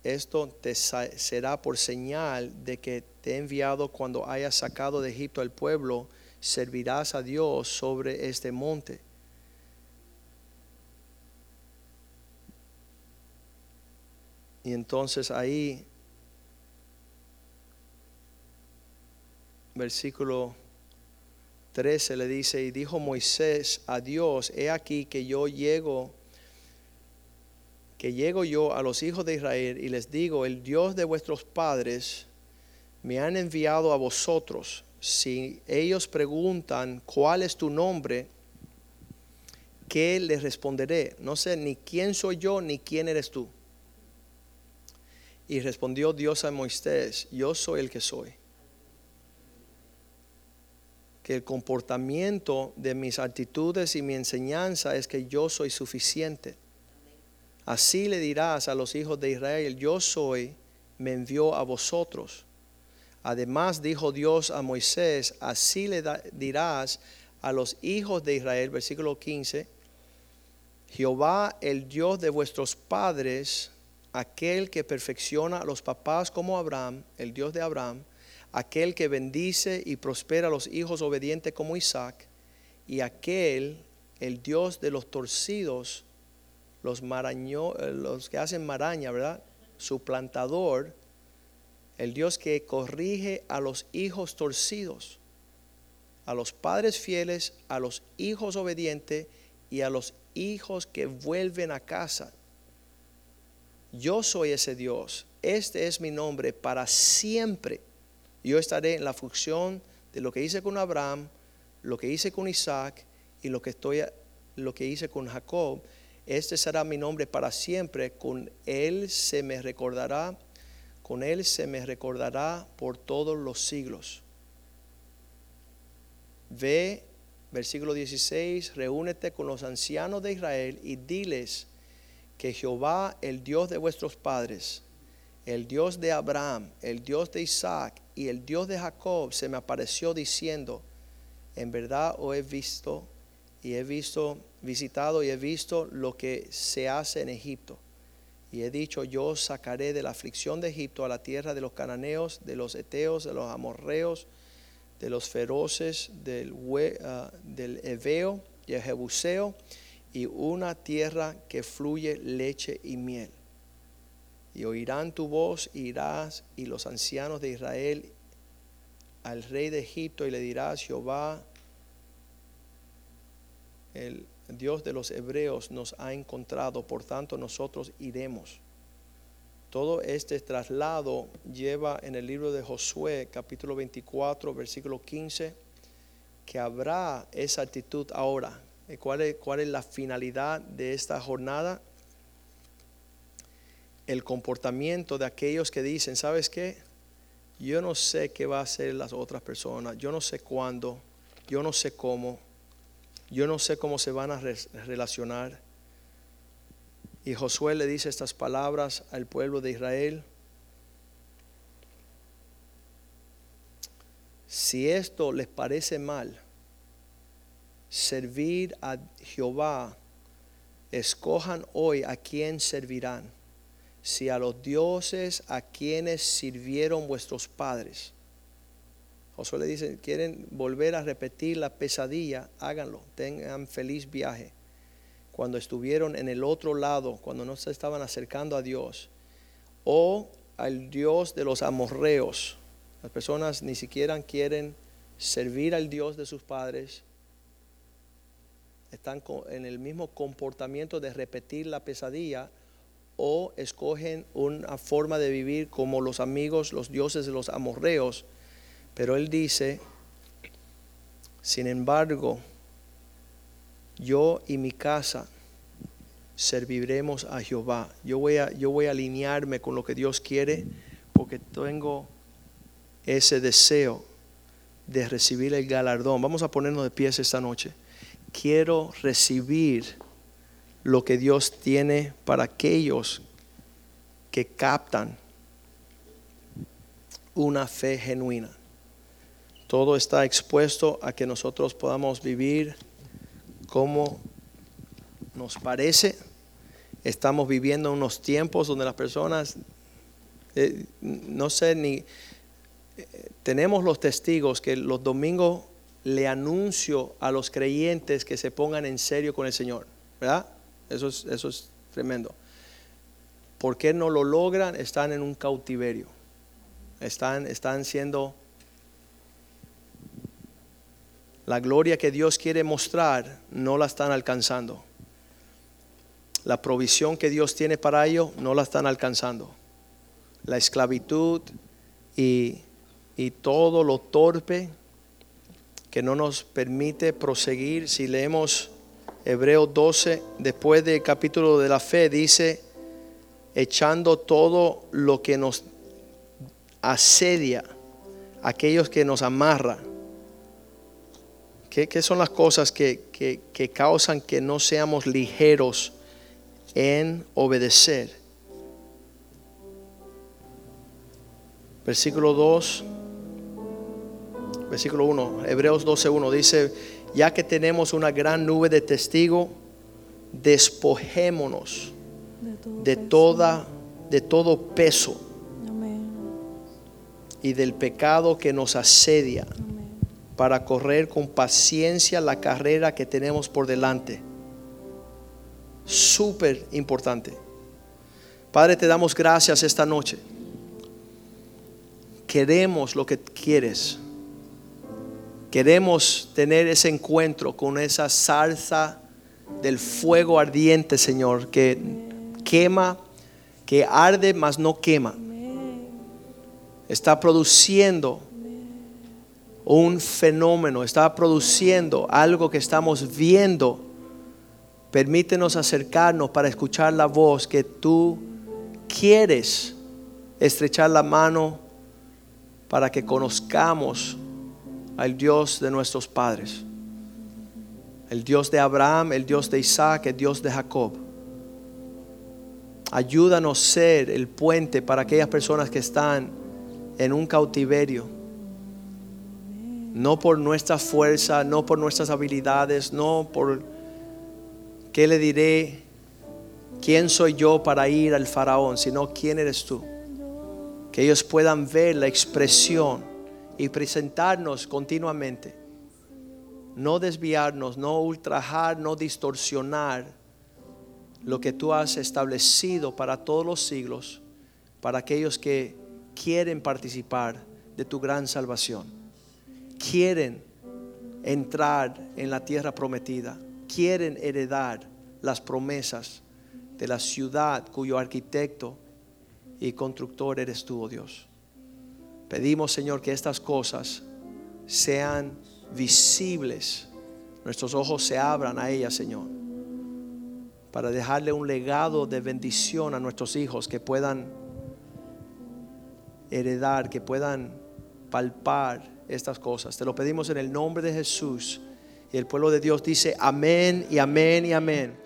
esto 0.04 0.47
te 0.47 0.73
será 0.73 1.62
por 1.62 1.77
señal 1.77 2.65
de 2.65 2.77
que 2.77 3.04
te 3.21 3.34
he 3.34 3.38
enviado 3.38 3.89
cuando 3.89 4.27
hayas 4.27 4.56
sacado 4.56 4.99
de 4.99 5.12
Egipto 5.12 5.41
al 5.41 5.51
pueblo, 5.51 6.08
servirás 6.39 7.13
a 7.13 7.21
Dios 7.21 7.67
sobre 7.67 8.27
este 8.27 8.51
monte. 8.51 8.99
Y 14.63 14.74
entonces 14.74 15.32
ahí, 15.32 15.86
versículo 19.74 20.56
13 21.74 22.17
le 22.17 22.28
dice, 22.28 22.63
y 22.63 22.71
dijo 22.71 23.00
Moisés 23.00 23.82
a 23.88 24.02
Dios, 24.02 24.52
he 24.56 24.69
aquí 24.69 25.06
que 25.06 25.26
yo 25.26 25.47
llego 25.47 26.12
que 27.97 28.13
llego 28.13 28.43
yo 28.43 28.74
a 28.74 28.82
los 28.82 29.04
hijos 29.04 29.26
de 29.26 29.36
Israel 29.36 29.78
y 29.78 29.88
les 29.88 30.10
digo, 30.10 30.47
el 30.47 30.63
Dios 30.63 30.95
de 30.95 31.04
vuestros 31.04 31.43
padres 31.43 32.26
me 33.04 33.19
han 33.19 33.38
enviado 33.38 33.93
a 33.93 33.95
vosotros. 33.95 34.84
Si 35.00 35.62
ellos 35.67 36.08
preguntan, 36.08 37.04
¿cuál 37.06 37.43
es 37.43 37.56
tu 37.56 37.69
nombre? 37.69 38.26
¿Qué 39.88 40.19
les 40.19 40.41
responderé? 40.41 41.15
No 41.19 41.36
sé 41.36 41.56
ni 41.56 41.76
quién 41.76 42.15
soy 42.15 42.38
yo 42.38 42.60
ni 42.60 42.80
quién 42.80 43.08
eres 43.08 43.30
tú. 43.30 43.47
Y 45.51 45.59
respondió 45.59 46.13
Dios 46.13 46.45
a 46.45 46.51
Moisés, 46.51 47.27
yo 47.29 47.53
soy 47.53 47.81
el 47.81 47.89
que 47.89 47.99
soy. 47.99 48.33
Que 51.21 51.35
el 51.35 51.43
comportamiento 51.43 52.71
de 52.77 52.95
mis 52.95 53.19
actitudes 53.19 53.97
y 53.97 54.01
mi 54.01 54.13
enseñanza 54.13 54.95
es 54.95 55.09
que 55.09 55.27
yo 55.27 55.49
soy 55.49 55.69
suficiente. 55.69 56.55
Así 57.65 58.07
le 58.07 58.19
dirás 58.19 58.69
a 58.69 58.75
los 58.75 58.95
hijos 58.95 59.19
de 59.19 59.31
Israel, 59.31 59.75
yo 59.75 59.99
soy, 59.99 60.55
me 60.97 61.11
envió 61.11 61.53
a 61.53 61.63
vosotros. 61.63 62.45
Además 63.21 63.81
dijo 63.81 64.13
Dios 64.13 64.51
a 64.51 64.61
Moisés, 64.61 65.35
así 65.41 65.89
le 65.89 66.01
dirás 66.31 67.01
a 67.41 67.51
los 67.51 67.75
hijos 67.81 68.23
de 68.23 68.35
Israel, 68.35 68.69
versículo 68.69 69.19
15, 69.19 69.67
Jehová 70.91 71.57
el 71.59 71.89
Dios 71.89 72.21
de 72.21 72.29
vuestros 72.29 72.77
padres, 72.77 73.71
aquel 74.13 74.69
que 74.69 74.84
perfecciona 74.84 75.58
a 75.58 75.65
los 75.65 75.82
papás 75.82 76.32
como 76.32 76.58
Abraham, 76.58 77.04
el 77.17 77.34
Dios 77.34 77.54
de 77.54 77.62
Abraham, 77.62 78.04
aquel 78.52 78.93
que 78.95 79.08
bendice 79.08 79.82
y 79.86 79.95
prospera 79.95 80.47
a 80.47 80.52
los 80.52 80.67
hijos 80.67 81.02
obedientes 81.02 81.54
como 81.54 81.78
Isaac, 81.78 82.28
y 82.88 83.00
aquel, 83.00 83.84
el 84.19 84.41
Dios 84.43 84.82
de 84.82 84.91
los 84.91 85.10
torcidos, 85.10 86.06
los 86.84 87.02
eh, 87.02 87.91
los 87.93 88.30
que 88.30 88.38
hacen 88.38 88.65
maraña, 88.65 89.12
¿verdad? 89.12 89.43
Suplantador, 89.78 90.95
el 91.97 92.13
Dios 92.13 92.38
que 92.38 92.65
corrige 92.65 93.43
a 93.47 93.60
los 93.60 93.86
hijos 93.91 94.36
torcidos, 94.36 95.19
a 96.26 96.34
los 96.34 96.54
padres 96.54 97.00
fieles, 97.00 97.54
a 97.67 97.80
los 97.80 98.04
hijos 98.17 98.56
obedientes 98.56 99.28
y 99.69 99.82
a 99.82 99.89
los 99.89 100.13
hijos 100.34 100.88
que 100.88 101.06
vuelven 101.06 101.71
a 101.71 101.80
casa. 101.80 102.34
Yo 103.91 104.23
soy 104.23 104.51
ese 104.51 104.75
Dios. 104.75 105.25
Este 105.41 105.88
es 105.88 105.99
mi 105.99 106.12
nombre 106.12 106.54
para 106.54 106.88
siempre. 106.88 107.82
Yo 108.43 108.58
estaré 108.58 108.95
en 108.95 109.04
la 109.04 109.13
función 109.13 109.82
de 110.13 110.21
lo 110.21 110.32
que 110.32 110.43
hice 110.43 110.62
con 110.62 110.77
Abraham, 110.77 111.27
lo 111.82 111.97
que 111.97 112.08
hice 112.08 112.32
con 112.32 112.47
Isaac 112.47 113.06
y 113.41 113.49
lo 113.49 113.62
que 113.62 113.71
estoy 113.71 114.04
lo 114.56 114.73
que 114.73 114.86
hice 114.86 115.10
con 115.10 115.27
Jacob. 115.27 115.82
Este 116.25 116.58
será 116.58 116.84
mi 116.84 116.97
nombre 116.97 117.27
para 117.27 117.51
siempre. 117.51 118.12
Con 118.12 118.51
él 118.65 119.10
se 119.10 119.43
me 119.43 119.62
recordará, 119.62 120.38
con 121.01 121.23
él 121.23 121.43
se 121.43 121.67
me 121.67 121.86
recordará 121.86 122.67
por 122.77 122.97
todos 122.97 123.38
los 123.38 123.65
siglos. 123.65 124.21
Ve, 126.49 127.04
versículo 127.51 127.93
16, 127.93 128.75
reúnete 128.75 129.32
con 129.32 129.47
los 129.47 129.63
ancianos 129.63 130.21
de 130.21 130.34
Israel 130.34 130.80
y 130.84 130.97
diles 130.97 131.67
que 132.41 132.54
Jehová, 132.54 133.15
el 133.21 133.43
Dios 133.43 133.69
de 133.69 133.77
vuestros 133.77 134.15
padres, 134.15 134.82
el 135.45 135.67
Dios 135.67 135.99
de 135.99 136.12
Abraham, 136.12 136.71
el 136.82 137.04
Dios 137.04 137.32
de 137.32 137.43
Isaac 137.43 138.01
y 138.15 138.30
el 138.30 138.43
Dios 138.47 138.67
de 138.67 138.80
Jacob, 138.80 139.32
se 139.32 139.47
me 139.47 139.58
apareció 139.58 140.15
diciendo, 140.15 140.82
en 141.56 141.71
verdad 141.71 142.15
os 142.17 142.36
he 142.36 142.41
visto 142.41 143.08
y 143.62 143.75
he 143.75 143.84
visto, 143.84 144.39
visitado 144.63 145.21
y 145.21 145.30
he 145.30 145.38
visto 145.38 145.88
lo 145.91 146.17
que 146.17 146.47
se 146.49 146.89
hace 146.89 147.21
en 147.21 147.30
Egipto. 147.30 147.77
Y 148.51 148.63
he 148.63 148.71
dicho, 148.71 149.04
yo 149.04 149.25
os 149.25 149.43
sacaré 149.43 149.93
de 149.93 150.01
la 150.01 150.10
aflicción 150.10 150.62
de 150.62 150.69
Egipto 150.69 151.06
a 151.06 151.10
la 151.10 151.21
tierra 151.21 151.54
de 151.54 151.62
los 151.62 151.73
cananeos, 151.73 152.39
de 152.43 152.56
los 152.56 152.73
eteos, 152.73 153.23
de 153.23 153.36
los 153.36 153.51
amorreos, 153.51 154.25
de 154.99 155.12
los 155.12 155.30
feroces, 155.30 156.10
del, 156.23 156.56
ah, 157.04 157.32
del 157.43 157.82
heveo 157.84 158.41
y 158.65 158.73
el 158.73 158.82
jebuseo, 158.82 159.54
y 160.13 160.26
una 160.26 160.76
tierra 160.76 161.36
que 161.47 161.63
fluye 161.63 162.17
leche 162.17 162.80
y 162.84 162.97
miel. 162.97 163.30
Y 164.54 164.65
oirán 164.65 165.13
tu 165.13 165.28
voz, 165.28 165.69
irás, 165.74 166.43
y 166.56 166.65
los 166.65 166.86
ancianos 166.88 167.39
de 167.39 167.50
Israel 167.50 168.12
al 169.24 169.43
rey 169.43 169.69
de 169.69 169.80
Egipto, 169.80 170.26
y 170.26 170.32
le 170.32 170.39
dirás, 170.39 170.82
Jehová, 170.82 171.43
el 173.93 174.26
Dios 174.50 174.84
de 174.84 174.93
los 174.93 175.12
hebreos 175.12 175.71
nos 175.71 175.95
ha 175.97 176.13
encontrado, 176.13 176.86
por 176.86 177.04
tanto 177.04 177.38
nosotros 177.38 177.93
iremos. 178.00 178.60
Todo 179.70 180.01
este 180.01 180.39
traslado 180.41 181.30
lleva 181.53 181.97
en 182.03 182.16
el 182.16 182.28
libro 182.28 182.51
de 182.51 182.62
Josué, 182.62 183.30
capítulo 183.32 183.76
24, 183.76 184.53
versículo 184.53 185.01
15, 185.01 185.53
que 186.45 186.59
habrá 186.59 187.26
esa 187.32 187.62
actitud 187.62 188.07
ahora. 188.14 188.62
¿Y 188.91 188.97
¿Cuál 188.97 189.21
es, 189.21 189.67
la 189.67 189.81
finalidad 189.81 190.59
de 190.59 190.93
esta 190.93 191.19
jornada? 191.21 191.81
El 194.05 194.23
comportamiento 194.23 195.17
de 195.17 195.25
aquellos 195.25 195.71
que 195.71 195.81
dicen, 195.81 196.15
¿sabes 196.15 196.49
qué? 196.49 196.77
Yo 197.59 197.81
no 197.81 197.95
sé 197.95 198.31
qué 198.31 198.45
va 198.45 198.59
a 198.59 198.63
hacer 198.63 198.93
las 198.95 199.13
otras 199.13 199.41
personas, 199.41 199.97
yo 199.97 200.11
no 200.11 200.19
sé 200.19 200.39
cuándo, 200.39 200.99
yo 201.47 201.63
no 201.63 201.71
sé 201.71 201.93
cómo, 201.95 202.39
yo 203.29 203.47
no 203.47 203.59
sé 203.59 203.77
cómo 203.77 203.97
se 203.97 204.11
van 204.11 204.31
a 204.31 204.39
re- 204.39 204.57
relacionar. 204.85 205.61
Y 207.23 207.33
Josué 207.35 207.75
le 207.75 207.85
dice 207.85 208.09
estas 208.09 208.33
palabras 208.33 209.03
al 209.11 209.25
pueblo 209.25 209.61
de 209.61 209.71
Israel. 209.71 210.23
si 214.51 214.89
esto 214.89 215.31
les 215.31 215.47
parece 215.47 215.97
mal, 215.97 216.37
servir 217.91 218.73
a 218.81 218.97
Jehová, 219.21 219.97
escojan 220.93 221.65
hoy 221.73 222.03
a 222.03 222.15
quién 222.15 222.61
servirán, 222.61 223.29
si 224.01 224.29
a 224.29 224.39
los 224.39 224.61
dioses 224.63 225.43
a 225.47 225.61
quienes 225.61 226.23
sirvieron 226.23 227.09
vuestros 227.09 227.49
padres. 227.49 228.13
Josué 229.35 229.59
le 229.59 229.65
dice, 229.65 229.97
quieren 230.01 230.47
volver 230.51 230.95
a 230.95 231.03
repetir 231.03 231.57
la 231.57 231.69
pesadilla, 231.69 232.49
háganlo, 232.59 233.01
tengan 233.15 233.67
feliz 233.67 234.09
viaje. 234.09 234.53
Cuando 235.33 235.57
estuvieron 235.57 236.15
en 236.15 236.29
el 236.29 236.45
otro 236.45 236.73
lado, 236.73 237.17
cuando 237.17 237.43
no 237.43 237.57
se 237.57 237.71
estaban 237.71 238.01
acercando 238.01 238.55
a 238.55 238.61
Dios, 238.61 239.09
o 239.83 240.29
al 240.55 240.89
Dios 240.89 241.35
de 241.35 241.43
los 241.43 241.61
amorreos. 241.61 242.57
Las 243.03 243.11
personas 243.11 243.63
ni 243.63 243.75
siquiera 243.75 244.21
quieren 244.21 244.75
servir 245.17 245.75
al 245.75 245.89
Dios 245.89 246.15
de 246.15 246.25
sus 246.25 246.41
padres, 246.41 247.03
están 248.91 249.23
en 249.49 249.65
el 249.65 249.79
mismo 249.79 250.07
comportamiento 250.07 250.99
de 250.99 251.13
repetir 251.13 251.65
la 251.65 251.79
pesadilla 251.79 252.49
o 253.15 253.53
escogen 253.55 254.25
una 254.33 254.77
forma 254.77 255.17
de 255.17 255.29
vivir 255.29 255.69
como 255.69 256.01
los 256.01 256.19
amigos, 256.19 256.73
los 256.73 256.91
dioses 256.91 257.25
de 257.25 257.31
los 257.31 257.49
amorreos. 257.49 258.25
Pero 258.93 259.15
él 259.15 259.29
dice, 259.29 259.79
sin 261.41 261.67
embargo, 261.67 262.39
yo 263.97 264.41
y 264.47 264.57
mi 264.57 264.71
casa 264.71 265.27
serviremos 266.35 267.23
a 267.25 267.41
Jehová. 267.41 267.89
Yo 268.03 268.19
voy 268.19 268.37
a, 268.37 268.51
yo 268.51 268.71
voy 268.71 268.87
a 268.87 268.91
alinearme 268.91 269.61
con 269.61 269.75
lo 269.75 269.85
que 269.85 269.95
Dios 269.95 270.19
quiere 270.19 270.65
porque 271.13 271.39
tengo 271.39 272.07
ese 273.05 273.39
deseo 273.39 274.03
de 274.87 275.07
recibir 275.07 275.53
el 275.53 275.65
galardón. 275.65 276.21
Vamos 276.21 276.43
a 276.43 276.51
ponernos 276.51 276.83
de 276.83 276.91
pies 276.91 277.19
esta 277.19 277.39
noche 277.39 277.73
quiero 278.32 278.91
recibir 279.01 279.97
lo 280.84 281.03
que 281.05 281.17
Dios 281.17 281.59
tiene 281.59 282.13
para 282.25 282.43
aquellos 282.43 283.21
que 284.32 284.47
captan 284.47 285.17
una 287.36 287.67
fe 287.67 287.97
genuina. 287.97 288.49
Todo 289.67 289.95
está 289.95 290.25
expuesto 290.25 290.99
a 291.01 291.13
que 291.13 291.25
nosotros 291.25 291.73
podamos 291.73 292.21
vivir 292.21 292.75
como 293.67 294.19
nos 295.36 295.55
parece. 295.55 296.17
Estamos 297.03 297.47
viviendo 297.47 297.91
unos 297.93 298.21
tiempos 298.21 298.67
donde 298.67 298.86
las 298.86 298.95
personas, 298.95 299.55
eh, 300.55 300.86
no 301.01 301.49
sé 301.49 301.75
ni, 301.75 302.03
eh, 302.97 303.29
tenemos 303.43 303.84
los 303.84 303.99
testigos 303.99 304.61
que 304.61 304.75
los 304.75 305.03
domingos 305.03 305.63
le 306.04 306.28
anuncio 306.28 307.16
a 307.20 307.32
los 307.32 307.52
creyentes 307.52 308.26
que 308.26 308.38
se 308.38 308.52
pongan 308.52 308.86
en 308.86 308.97
serio 308.97 309.34
con 309.34 309.45
el 309.45 309.54
Señor. 309.54 309.86
¿Verdad? 310.20 310.47
Eso 310.89 311.08
es, 311.08 311.70
tremendo. 311.93 312.34
¿Por 313.58 313.78
qué 313.78 313.93
no 313.93 314.10
lo 314.10 314.24
logran? 314.24 314.76
Están 314.76 315.12
en 315.12 315.22
un 315.22 315.36
cautiverio. 315.36 316.08
Están, 316.99 317.47
están 317.47 317.86
siendo... 317.86 318.36
La 321.45 321.60
gloria 321.60 321.97
que 321.97 322.12
Dios 322.12 322.38
quiere 322.38 322.64
mostrar 322.64 323.39
no 323.49 323.78
la 323.78 323.86
están 323.86 324.12
alcanzando. 324.12 324.84
La 326.43 326.62
provisión 326.62 327.18
que 327.18 327.30
Dios 327.30 327.56
tiene 327.56 327.78
para 327.78 328.06
ellos 328.08 328.36
no 328.38 328.54
la 328.54 328.64
están 328.64 328.86
alcanzando. 328.88 329.52
La 330.43 330.58
esclavitud 330.58 331.41
y, 332.16 332.60
y 333.16 333.32
todo 333.32 333.84
lo 333.84 333.99
torpe 333.99 334.70
que 335.91 336.01
no 336.01 336.15
nos 336.15 336.43
permite 336.43 337.11
proseguir. 337.11 337.89
Si 337.89 338.07
leemos 338.07 338.71
Hebreos 339.25 339.73
12, 339.73 340.23
después 340.39 340.83
del 340.85 341.03
capítulo 341.03 341.59
de 341.59 341.67
la 341.67 341.81
fe, 341.81 342.09
dice, 342.09 342.61
echando 343.53 344.17
todo 344.17 344.85
lo 344.91 345.21
que 345.21 345.37
nos 345.37 345.65
asedia, 346.81 347.63
aquellos 348.41 348.89
que 348.89 349.03
nos 349.03 349.21
amarra. 349.21 349.77
¿Qué, 351.69 352.01
son 352.01 352.17
las 352.17 352.29
cosas 352.29 352.71
que, 352.71 353.01
que 353.11 353.69
causan 353.69 354.19
que 354.19 354.41
no 354.41 354.59
seamos 354.59 355.05
ligeros 355.05 355.93
en 356.73 357.25
obedecer? 357.33 358.09
Versículo 361.85 362.33
2 362.33 362.83
versículo 364.72 365.05
1, 365.05 365.45
Hebreos 365.47 365.86
12.1 365.86 366.32
dice, 366.32 366.74
ya 367.13 367.34
que 367.34 367.43
tenemos 367.43 367.91
una 367.91 368.09
gran 368.11 368.45
nube 368.45 368.69
de 368.69 368.80
testigos, 368.80 369.49
despojémonos 370.32 371.91
de, 372.84 372.95
toda, 372.95 373.67
de 374.09 374.22
todo 374.22 374.69
peso 374.69 375.19
y 377.43 377.51
del 377.51 377.74
pecado 377.74 378.38
que 378.38 378.53
nos 378.53 378.78
asedia 378.78 379.45
para 380.38 380.63
correr 380.63 381.09
con 381.09 381.28
paciencia 381.28 382.22
la 382.22 382.39
carrera 382.39 382.95
que 382.95 383.05
tenemos 383.05 383.49
por 383.49 383.67
delante. 383.67 384.22
Súper 385.84 386.65
importante. 386.72 387.34
Padre, 388.53 388.78
te 388.78 388.88
damos 388.88 389.13
gracias 389.13 389.63
esta 389.63 389.86
noche. 389.86 390.17
Queremos 392.26 392.95
lo 392.95 393.05
que 393.05 393.17
quieres. 393.17 393.99
Queremos 395.52 396.30
tener 396.34 396.68
ese 396.68 396.88
encuentro 396.88 397.58
con 397.58 397.78
esa 397.78 398.08
salsa 398.08 399.02
del 399.62 399.80
fuego 399.80 400.39
ardiente, 400.39 400.97
Señor, 400.97 401.49
que 401.49 401.78
quema, 402.45 402.97
que 403.66 403.84
arde, 403.84 404.34
mas 404.34 404.58
no 404.58 404.80
quema. 404.80 405.14
Está 406.88 407.20
produciendo 407.20 408.22
un 409.66 409.99
fenómeno, 409.99 410.84
está 410.84 411.14
produciendo 411.14 412.08
algo 412.10 412.49
que 412.49 412.58
estamos 412.58 413.18
viendo. 413.18 413.82
Permítenos 414.89 415.58
acercarnos 415.58 416.30
para 416.30 416.47
escuchar 416.47 416.93
la 416.93 417.08
voz 417.08 417.45
que 417.45 417.66
tú 417.66 418.18
quieres 418.88 419.76
estrechar 420.39 420.89
la 420.89 421.04
mano 421.04 421.60
para 422.70 422.89
que 422.89 423.06
conozcamos 423.06 424.18
al 425.02 425.18
Dios 425.18 425.60
de 425.60 425.72
nuestros 425.72 426.08
padres. 426.08 426.62
El 428.12 428.24
Dios 428.24 428.52
de 428.52 428.60
Abraham, 428.60 429.14
el 429.14 429.26
Dios 429.26 429.49
de 429.49 429.58
Isaac, 429.58 430.06
el 430.06 430.16
Dios 430.16 430.43
de 430.43 430.52
Jacob. 430.52 430.93
Ayúdanos 432.91 433.60
a 433.60 433.72
ser 433.74 434.12
el 434.12 434.28
puente 434.28 434.84
para 434.84 435.02
aquellas 435.02 435.28
personas 435.28 435.72
que 435.72 435.80
están 435.80 436.30
en 436.99 437.14
un 437.14 437.26
cautiverio. 437.26 438.06
No 439.91 440.20
por 440.20 440.38
nuestra 440.38 440.78
fuerza, 440.78 441.43
no 441.43 441.66
por 441.66 441.80
nuestras 441.80 442.12
habilidades, 442.12 442.93
no 442.93 443.28
por 443.34 443.64
qué 444.93 445.08
le 445.08 445.18
diré, 445.18 445.82
quién 446.80 447.10
soy 447.10 447.34
yo 447.34 447.64
para 447.64 447.89
ir 447.89 448.14
al 448.14 448.28
faraón, 448.28 448.78
sino 448.78 449.12
quién 449.12 449.39
eres 449.39 449.66
tú. 449.66 449.84
Que 450.91 451.02
ellos 451.02 451.24
puedan 451.24 451.68
ver 451.68 451.95
la 451.95 452.06
expresión 452.06 453.11
y 453.62 453.70
presentarnos 453.70 454.66
continuamente. 454.66 455.53
No 456.76 456.97
desviarnos, 456.97 457.78
no 457.78 458.01
ultrajar, 458.01 458.80
no 458.80 458.95
distorsionar 458.95 460.16
lo 461.24 461.39
que 461.39 461.53
tú 461.53 461.72
has 461.72 461.95
establecido 461.97 462.95
para 462.95 463.24
todos 463.24 463.45
los 463.45 463.62
siglos, 463.62 464.20
para 464.82 464.97
aquellos 464.97 465.38
que 465.38 465.76
quieren 466.16 466.59
participar 466.59 467.45
de 467.78 467.86
tu 467.86 467.99
gran 467.99 468.26
salvación. 468.26 468.88
Quieren 469.78 470.43
entrar 471.22 472.01
en 472.18 472.32
la 472.32 472.43
tierra 472.43 472.74
prometida, 472.74 473.38
quieren 473.68 474.18
heredar 474.20 474.89
las 475.22 475.39
promesas 475.39 476.24
de 476.80 476.88
la 476.88 476.97
ciudad 476.97 477.68
cuyo 477.72 477.99
arquitecto 477.99 478.76
y 479.59 479.74
constructor 479.74 480.39
eres 480.39 480.66
tú, 480.66 480.82
oh 480.82 480.89
Dios. 480.89 481.28
Pedimos, 482.32 482.71
Señor, 482.71 483.01
que 483.01 483.11
estas 483.11 483.41
cosas 483.41 484.03
sean 484.65 485.38
visibles. 485.75 486.88
Nuestros 487.43 487.73
ojos 487.73 488.05
se 488.05 488.17
abran 488.17 488.57
a 488.57 488.69
ellas, 488.69 488.93
Señor. 488.93 489.27
Para 490.71 490.91
dejarle 490.91 491.34
un 491.34 491.45
legado 491.45 492.05
de 492.05 492.21
bendición 492.21 492.95
a 492.95 493.01
nuestros 493.01 493.36
hijos 493.36 493.67
que 493.67 493.82
puedan 493.82 494.32
heredar, 496.29 496.89
que 496.89 497.01
puedan 497.01 497.53
palpar 498.09 498.89
estas 499.09 499.38
cosas. 499.38 499.75
Te 499.75 499.84
lo 499.84 499.93
pedimos 499.93 500.29
en 500.29 500.38
el 500.38 500.53
nombre 500.53 500.82
de 500.82 500.93
Jesús. 500.93 501.59
Y 502.13 502.17
el 502.17 502.27
pueblo 502.27 502.49
de 502.49 502.61
Dios 502.61 502.82
dice 502.82 503.13
amén 503.19 503.88
y 503.89 503.97
amén 503.97 504.45
y 504.45 504.53
amén. 504.53 504.97